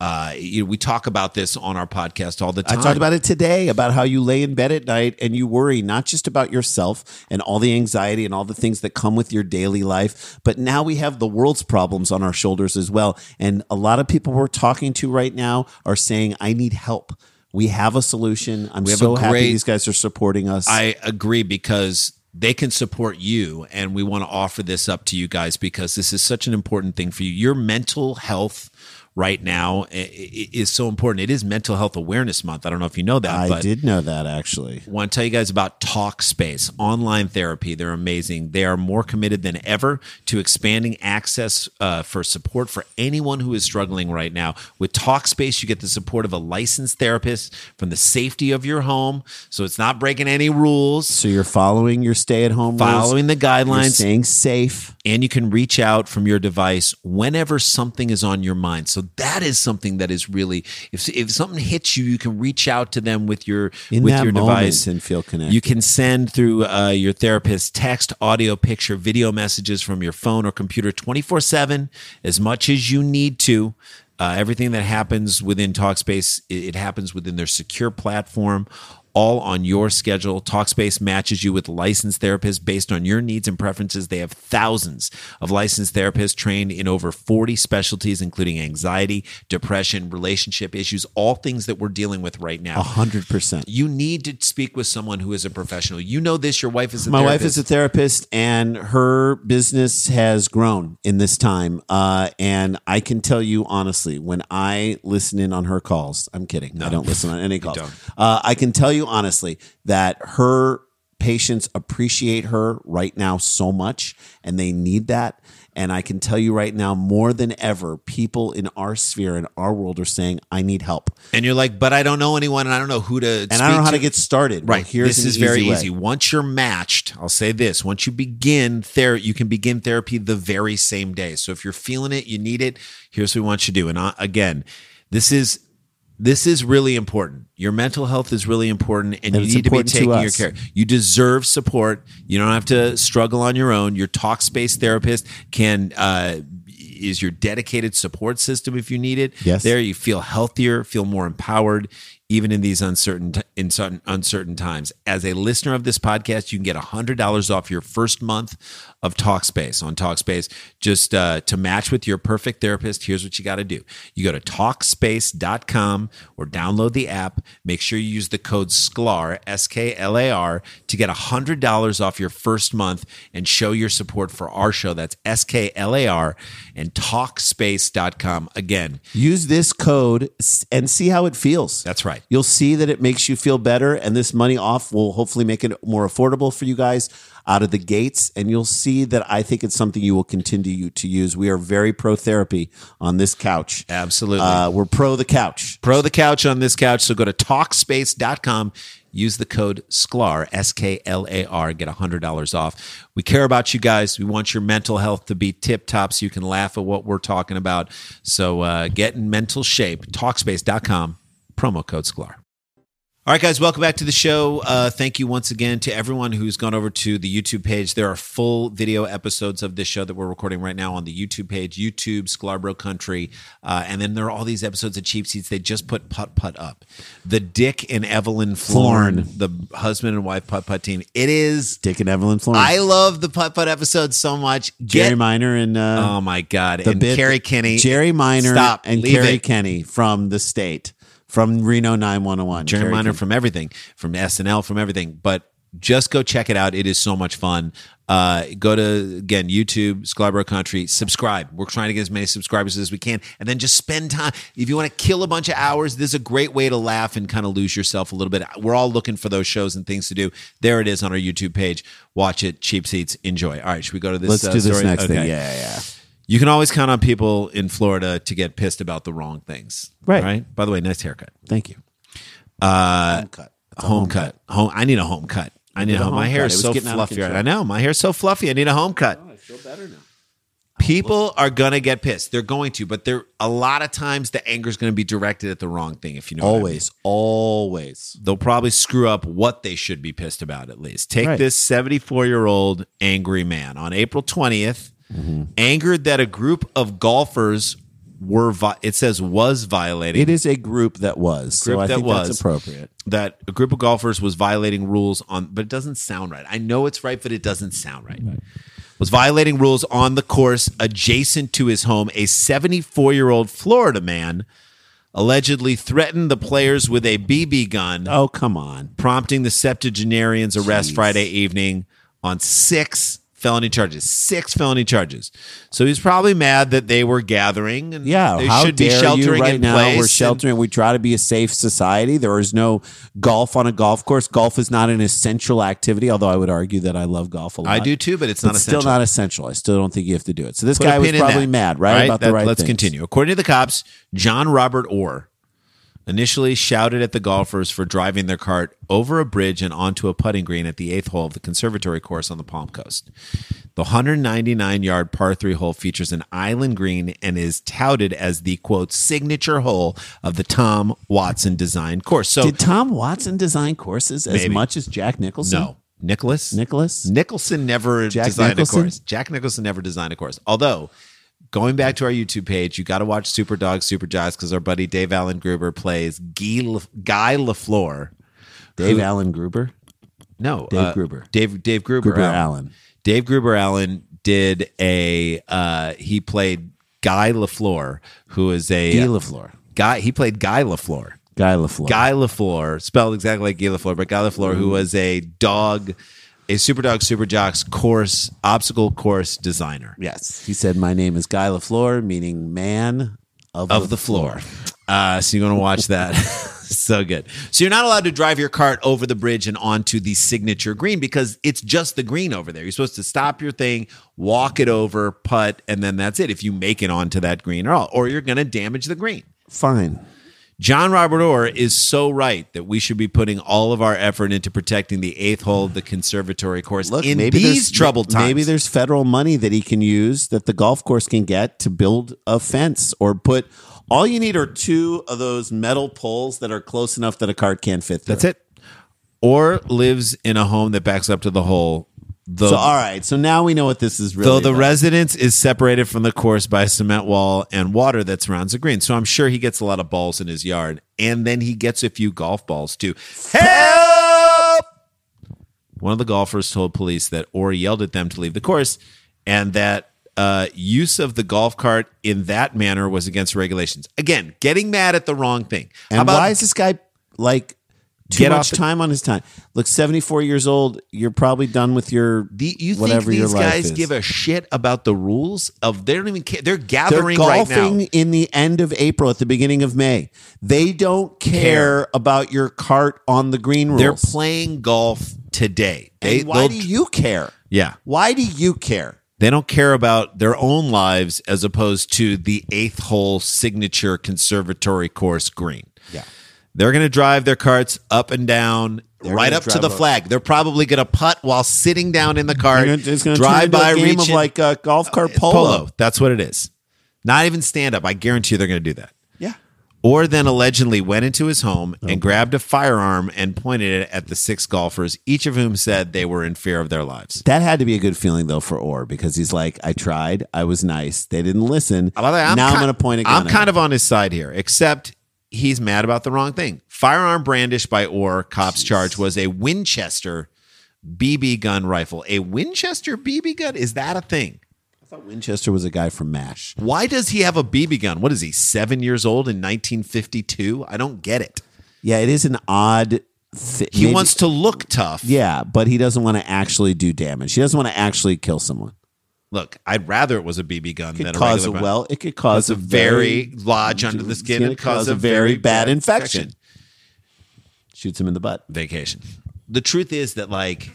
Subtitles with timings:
[0.01, 2.79] Uh, you know, we talk about this on our podcast all the time.
[2.79, 5.47] I talked about it today about how you lay in bed at night and you
[5.47, 9.15] worry not just about yourself and all the anxiety and all the things that come
[9.15, 12.91] with your daily life, but now we have the world's problems on our shoulders as
[12.91, 13.17] well.
[13.39, 17.13] And a lot of people we're talking to right now are saying, I need help.
[17.53, 18.69] We have a solution.
[18.73, 20.67] I'm so a happy these guys are supporting us.
[20.67, 25.15] I agree because they can support you, and we want to offer this up to
[25.15, 27.29] you guys because this is such an important thing for you.
[27.29, 28.71] Your mental health
[29.15, 31.21] right now i- i- is so important.
[31.21, 32.65] It is Mental Health Awareness Month.
[32.65, 33.51] I don't know if you know that.
[33.51, 34.81] I did know that actually.
[34.87, 37.75] want to tell you guys about Talkspace online therapy.
[37.75, 38.51] They're amazing.
[38.51, 43.53] They are more committed than ever to expanding access uh, for support for anyone who
[43.53, 44.55] is struggling right now.
[44.79, 48.81] With Talkspace, you get the support of a licensed therapist from the safety of your
[48.81, 51.07] home, so it's not breaking any rules.
[51.07, 54.95] So you're following your stay at home Following the You're guidelines, staying safe.
[55.05, 58.87] and you can reach out from your device whenever something is on your mind.
[58.89, 60.59] So that is something that is really
[60.91, 64.21] if if something hits you, you can reach out to them with your In with
[64.23, 65.53] your device and feel connected.
[65.53, 70.45] You can send through uh, your therapist text, audio, picture, video messages from your phone
[70.45, 71.89] or computer 24 7
[72.23, 73.73] as much as you need to.
[74.19, 78.67] Uh, everything that happens within Talkspace, it, it happens within their secure platform.
[79.13, 80.41] All on your schedule.
[80.41, 84.07] Talkspace matches you with licensed therapists based on your needs and preferences.
[84.07, 90.75] They have thousands of licensed therapists trained in over 40 specialties, including anxiety, depression, relationship
[90.75, 92.79] issues, all things that we're dealing with right now.
[92.79, 93.65] A hundred percent.
[93.67, 95.99] You need to speak with someone who is a professional.
[95.99, 96.61] You know this.
[96.61, 101.17] Your wife is a My wife is a therapist, and her business has grown in
[101.17, 101.81] this time.
[101.89, 106.47] Uh, and I can tell you honestly, when I listen in on her calls, I'm
[106.47, 106.81] kidding.
[106.81, 107.77] I don't listen on any calls.
[108.17, 110.81] Uh, I can tell you honestly that her
[111.19, 114.13] patients appreciate her right now so much,
[114.43, 115.39] and they need that.
[115.75, 119.47] And I can tell you right now, more than ever, people in our sphere in
[119.57, 122.67] our world are saying, "I need help," and you're like, but I don't know anyone,
[122.67, 123.47] and I don't know who to.
[123.49, 124.67] and I don't know how to get started.
[124.67, 124.85] Well, Right.
[124.85, 125.73] here's this is very way.
[125.73, 125.89] easy.
[125.89, 130.35] Once you're matched, I'll say this: once you begin therapy, you can begin therapy the
[130.35, 131.35] very same day.
[131.37, 132.77] So if you're feeling it, you need it.
[133.09, 133.87] Here's what we want you to do.
[133.89, 134.63] And uh, again,
[135.09, 135.59] this is
[136.19, 137.47] this is really important.
[137.55, 140.21] Your mental health is really important, and, And you need to be important to taking
[140.21, 140.53] your care.
[140.73, 142.03] You deserve support.
[142.27, 143.95] You don't have to struggle on your own.
[143.95, 145.93] Your Talkspace therapist can.
[145.95, 146.41] Uh,
[147.03, 149.33] is your dedicated support system if you need it.
[149.45, 149.63] Yes.
[149.63, 151.89] There you feel healthier, feel more empowered,
[152.29, 154.93] even in these uncertain in certain uncertain times.
[155.05, 158.55] As a listener of this podcast, you can get hundred dollars off your first month
[159.03, 160.51] of Talkspace on Talkspace.
[160.79, 163.83] Just uh, to match with your perfect therapist, here's what you got to do:
[164.15, 167.41] you go to Talkspace.com or download the app.
[167.63, 171.59] Make sure you use the code SKLAR S K L A R to get hundred
[171.59, 174.93] dollars off your first month and show your support for our show.
[174.93, 176.35] That's S K L A R
[176.75, 178.49] and Talkspace.com.
[178.55, 180.29] Again, Use this code
[180.71, 181.83] and see how it feels.
[181.83, 182.21] that's right.
[182.29, 185.63] You'll see that it makes you feel better, and this money off will hopefully make
[185.63, 187.09] it more affordable for you guys
[187.45, 188.31] out of the gates.
[188.35, 191.35] And you'll see that I think it's something you will continue to use.
[191.35, 192.69] We are very pro therapy
[193.01, 193.85] on this couch.
[193.89, 194.45] Absolutely.
[194.45, 195.79] Uh, we're pro the couch.
[195.81, 197.01] Pro the couch on this couch.
[197.01, 198.73] So go to Talkspace.com.
[199.15, 203.07] Use the code SKLAR, S K L A R, get $100 off.
[203.13, 204.17] We care about you guys.
[204.17, 207.05] We want your mental health to be tip top so you can laugh at what
[207.05, 207.91] we're talking about.
[208.23, 210.07] So uh, get in mental shape.
[210.07, 211.19] Talkspace.com,
[211.55, 212.42] promo code SKLAR.
[213.25, 214.61] All right, guys, welcome back to the show.
[214.65, 217.93] Uh, thank you once again to everyone who's gone over to the YouTube page.
[217.93, 221.15] There are full video episodes of this show that we're recording right now on the
[221.17, 223.31] YouTube page, YouTube, Sklarbro Country.
[223.63, 225.47] Uh, and then there are all these episodes of Cheap Seats.
[225.47, 226.83] They just put Putt Putt up.
[227.25, 231.01] The Dick and Evelyn Florn, the husband and wife Putt Putt team.
[231.13, 231.77] It is.
[231.77, 232.57] Dick and Evelyn Florn.
[232.59, 234.77] I love the Putt Putt episode so much.
[234.83, 236.81] Jerry Get- Minor and uh, Oh, my God.
[236.81, 237.77] the and bit- Kerri Kenney.
[237.77, 238.81] Jerry Minor Stop.
[238.83, 239.43] and Carrie it.
[239.43, 240.91] Kenny from the state,
[241.33, 242.67] from Reno 911.
[242.67, 243.17] Jerry Minor Kenney.
[243.17, 245.19] from everything, from SNL, from everything.
[245.21, 246.75] But just go check it out.
[246.75, 247.73] It is so much fun.
[248.07, 250.85] Uh, go to again YouTube, Sklarbro Country.
[250.85, 251.49] Subscribe.
[251.51, 254.31] We're trying to get as many subscribers as we can, and then just spend time.
[254.55, 256.77] If you want to kill a bunch of hours, this is a great way to
[256.77, 258.43] laugh and kind of lose yourself a little bit.
[258.59, 260.29] We're all looking for those shows and things to do.
[260.61, 261.83] There it is on our YouTube page.
[262.13, 262.61] Watch it.
[262.61, 263.15] Cheap seats.
[263.23, 263.57] Enjoy.
[263.59, 264.29] All right, should we go to this?
[264.29, 264.83] Let's uh, do this story?
[264.83, 265.15] next Okay.
[265.15, 265.27] thing.
[265.29, 265.79] Yeah, yeah.
[266.27, 269.91] You can always count on people in Florida to get pissed about the wrong things.
[270.05, 270.23] Right.
[270.23, 270.55] Right.
[270.55, 271.29] By the way, nice haircut.
[271.47, 271.75] Thank you.
[272.61, 273.53] Uh, Home cut.
[273.73, 274.35] It's a home cut.
[274.49, 274.71] Home.
[274.73, 275.51] I need a home cut.
[275.75, 276.13] I need a a home.
[276.15, 276.51] My hair cut.
[276.53, 277.15] is It so getting out of fluffy.
[277.21, 277.39] right control.
[277.39, 278.49] I know my hair is so fluffy.
[278.49, 279.19] I need a home cut.
[279.27, 279.97] I feel better now.
[280.79, 282.31] People are gonna get pissed.
[282.31, 285.49] They're going to, but they're a lot of times the anger is gonna be directed
[285.49, 286.15] at the wrong thing.
[286.15, 286.61] If you know, what I mean.
[286.61, 288.17] Always, always.
[288.21, 290.69] they'll probably screw up what they should be pissed about.
[290.69, 291.37] At least take Right.
[291.37, 295.43] this seventy-four-year-old angry man on April 20th Mm-hmm.
[295.57, 297.77] angered that a group of golfers
[298.19, 298.51] were.
[298.51, 300.21] Vi- it says was violating.
[300.21, 301.61] It is a group that was.
[301.61, 302.27] Group so I that think was.
[302.29, 302.89] that's appropriate.
[303.05, 306.45] that a group of golfers was violating rules on, but it doesn't sound right.
[306.49, 308.21] I know it's right, but it doesn't sound right.
[308.99, 312.09] Was violating rules on the course adjacent to his home.
[312.13, 314.45] A 74 year old Florida man
[315.13, 318.89] allegedly threatened the players with a BB gun, Oh, come on.
[318.97, 320.95] prompting the septuagenarians' arrest Jeez.
[320.95, 321.85] Friday evening
[322.23, 324.09] on six felony charges.
[324.09, 325.31] Six felony charges.
[325.69, 328.99] So he's probably mad that they were gathering and Yeah, they how should be dare
[329.01, 329.75] sheltering you right now?
[329.75, 330.57] We're and- sheltering.
[330.57, 332.17] We try to be a safe society.
[332.17, 332.81] There is no
[333.19, 334.27] golf on a golf course.
[334.27, 337.61] Golf is not an essential activity, although I would argue that I love golf a
[337.61, 337.69] lot.
[337.69, 338.81] I do too, but it's not It's essential.
[338.81, 339.45] still not essential.
[339.47, 340.55] I still don't think you have to do it.
[340.55, 342.05] So this Put guy was probably mad, right?
[342.05, 342.69] About the That- right Let's things.
[342.69, 343.03] continue.
[343.03, 345.29] According to the cops, John Robert Orr
[346.05, 350.13] initially shouted at the golfers for driving their cart over a bridge and onto a
[350.13, 353.09] putting green at the eighth hole of the conservatory course on the Palm Coast.
[353.75, 358.57] The 199 yard par three hole features an island green and is touted as the
[358.57, 362.29] quote signature hole of the Tom Watson designed course.
[362.29, 364.53] So, Did Tom Watson design courses as Maybe.
[364.53, 365.59] much as Jack Nicholson?
[365.61, 365.77] no.
[366.01, 366.53] Nicholas?
[366.53, 367.05] Nicholas?
[367.05, 368.79] Nicholson never Jack designed Nicholson?
[368.79, 368.99] a course.
[368.99, 370.37] Jack Nicholson never designed a course.
[370.45, 370.89] Although,
[371.53, 374.51] going back to our YouTube page, you got to watch Super Dog, Super Jazz because
[374.51, 378.09] our buddy Dave Allen Gruber plays Guy, Le- Guy LaFleur,
[378.75, 379.69] Dave Allen Gruber.
[380.39, 381.23] No, Dave uh, Gruber.
[381.31, 382.35] Dave Dave Gruber, Gruber Allen.
[382.35, 382.73] Allen.
[383.03, 385.41] Dave Gruber Allen did a.
[385.47, 389.53] Uh, he played Guy Lafleur, who is a Guy Lafleur.
[389.75, 389.99] guy.
[390.01, 391.13] He played Guy Lafleur.
[391.35, 391.87] Guy Lafleur.
[391.87, 395.93] Guy Lafleur, spelled exactly like Guy Lafleur, but Guy Lafleur, who was a dog,
[396.49, 400.45] a super dog, super jocks course obstacle course designer Yes.
[400.45, 403.17] He said, My name is Guy Lafleur, meaning man
[403.53, 404.41] of, of the floor.
[404.87, 406.13] Uh, so you're going to watch that.
[406.73, 407.27] so good.
[407.51, 410.73] So you're not allowed to drive your cart over the bridge and onto the signature
[410.73, 412.63] green because it's just the green over there.
[412.63, 416.29] You're supposed to stop your thing, walk it over, putt, and then that's it.
[416.29, 418.95] If you make it onto that green at all, or you're going to damage the
[418.95, 419.23] green.
[419.49, 419.99] Fine.
[420.59, 424.31] John Robert Orr is so right that we should be putting all of our effort
[424.31, 428.25] into protecting the eighth hole of the conservatory course Look, in maybe these troubled times.
[428.25, 431.69] Maybe there's federal money that he can use that the golf course can get to
[431.69, 433.47] build a fence or put.
[433.89, 437.33] All you need are two of those metal poles that are close enough that a
[437.33, 438.15] cart can't fit through.
[438.15, 438.39] that's it.
[439.21, 441.89] Or lives in a home that backs up to the hole.
[442.25, 443.03] Though, So, all right.
[443.03, 444.29] So now we know what this is really.
[444.29, 444.59] though the about.
[444.59, 448.59] residence is separated from the course by a cement wall and water that surrounds the
[448.59, 448.79] green.
[448.79, 450.81] So I'm sure he gets a lot of balls in his yard.
[450.97, 452.95] And then he gets a few golf balls too.
[453.31, 454.65] Help!
[455.79, 458.77] One of the golfers told police that Orr yelled at them to leave the course
[459.27, 463.89] and that uh, use of the golf cart in that manner was against regulations.
[463.97, 465.71] Again, getting mad at the wrong thing.
[465.89, 466.79] How And about why is this guy
[467.17, 467.57] like
[468.13, 469.21] too Get much time on his time?
[469.53, 470.81] Look, seventy four years old.
[470.91, 473.71] You're probably done with your the, you whatever think your these life guys is.
[473.71, 476.41] give a shit about the rules of they don't even care.
[476.41, 477.85] They're gathering They're right golfing now.
[477.91, 480.09] in the end of April at the beginning of May.
[480.41, 481.87] They don't care, Care.
[481.93, 483.81] about your cart on the green rules.
[483.81, 485.91] They're playing golf today.
[486.01, 487.31] They, And why they'll- do you care?
[487.49, 487.75] yeah.
[487.83, 488.99] Why do you care?
[489.19, 494.89] They don't care about their own lives as opposed to the eighth hole signature conservatory
[494.89, 495.67] course green.
[496.55, 499.73] They're going to drive their carts up and down, right gonna up to the up.
[499.73, 500.05] flag.
[500.05, 503.21] They're probably going to putt while sitting down in the cart, gonna- it's going to
[503.21, 505.33] drive by, a game reach of like uh, golf cart polo.
[505.33, 505.69] polo.
[505.77, 506.51] That's what it is.
[507.03, 507.85] Not even stand up.
[507.85, 508.91] I guarantee you they're going to do that.
[509.17, 509.33] Yeah.
[509.81, 513.89] Or then allegedly went into his home Oh, and grabbed a firearm and pointed it
[513.91, 517.21] at the six golfers, each of whom said they were in fear of their lives.
[517.25, 520.25] That had to be a good feeling though for Orr because he's like, I tried,
[520.33, 521.85] I was nice, they didn't listen.
[521.97, 522.01] Way,
[522.35, 523.23] now I'm going to point a gun.
[523.23, 524.95] I'm kind of on his side here, except
[525.33, 526.61] he's mad about the wrong thing.
[526.67, 530.29] Firearm brandished by Orr, cops charge was a Winchester
[530.87, 532.05] BB gun rifle.
[532.07, 533.55] A Winchester BB gun?
[533.55, 534.39] Is that a thing?
[534.81, 536.53] I thought Winchester was a guy from Mash.
[536.57, 537.99] Why does he have a BB gun?
[538.01, 540.65] What is he, seven years old in 1952?
[540.67, 541.41] I don't get it.
[541.81, 543.01] Yeah, it is an odd.
[543.35, 545.03] Thi- He maybe- wants to look tough.
[545.03, 547.33] Yeah, but he doesn't want to actually do damage.
[547.33, 548.73] He doesn't want to actually kill someone.
[549.33, 551.61] Look, I'd rather it was a BB gun It than could a cause a gun.
[551.63, 551.87] well.
[551.89, 555.37] It could cause Cause a very lodge under the skin gonna and cause a very
[555.37, 556.21] bad bad infection.
[556.25, 556.39] infection.
[557.73, 558.45] Shoots him in the butt.
[558.47, 559.01] vacation.
[559.49, 560.69] The truth is that like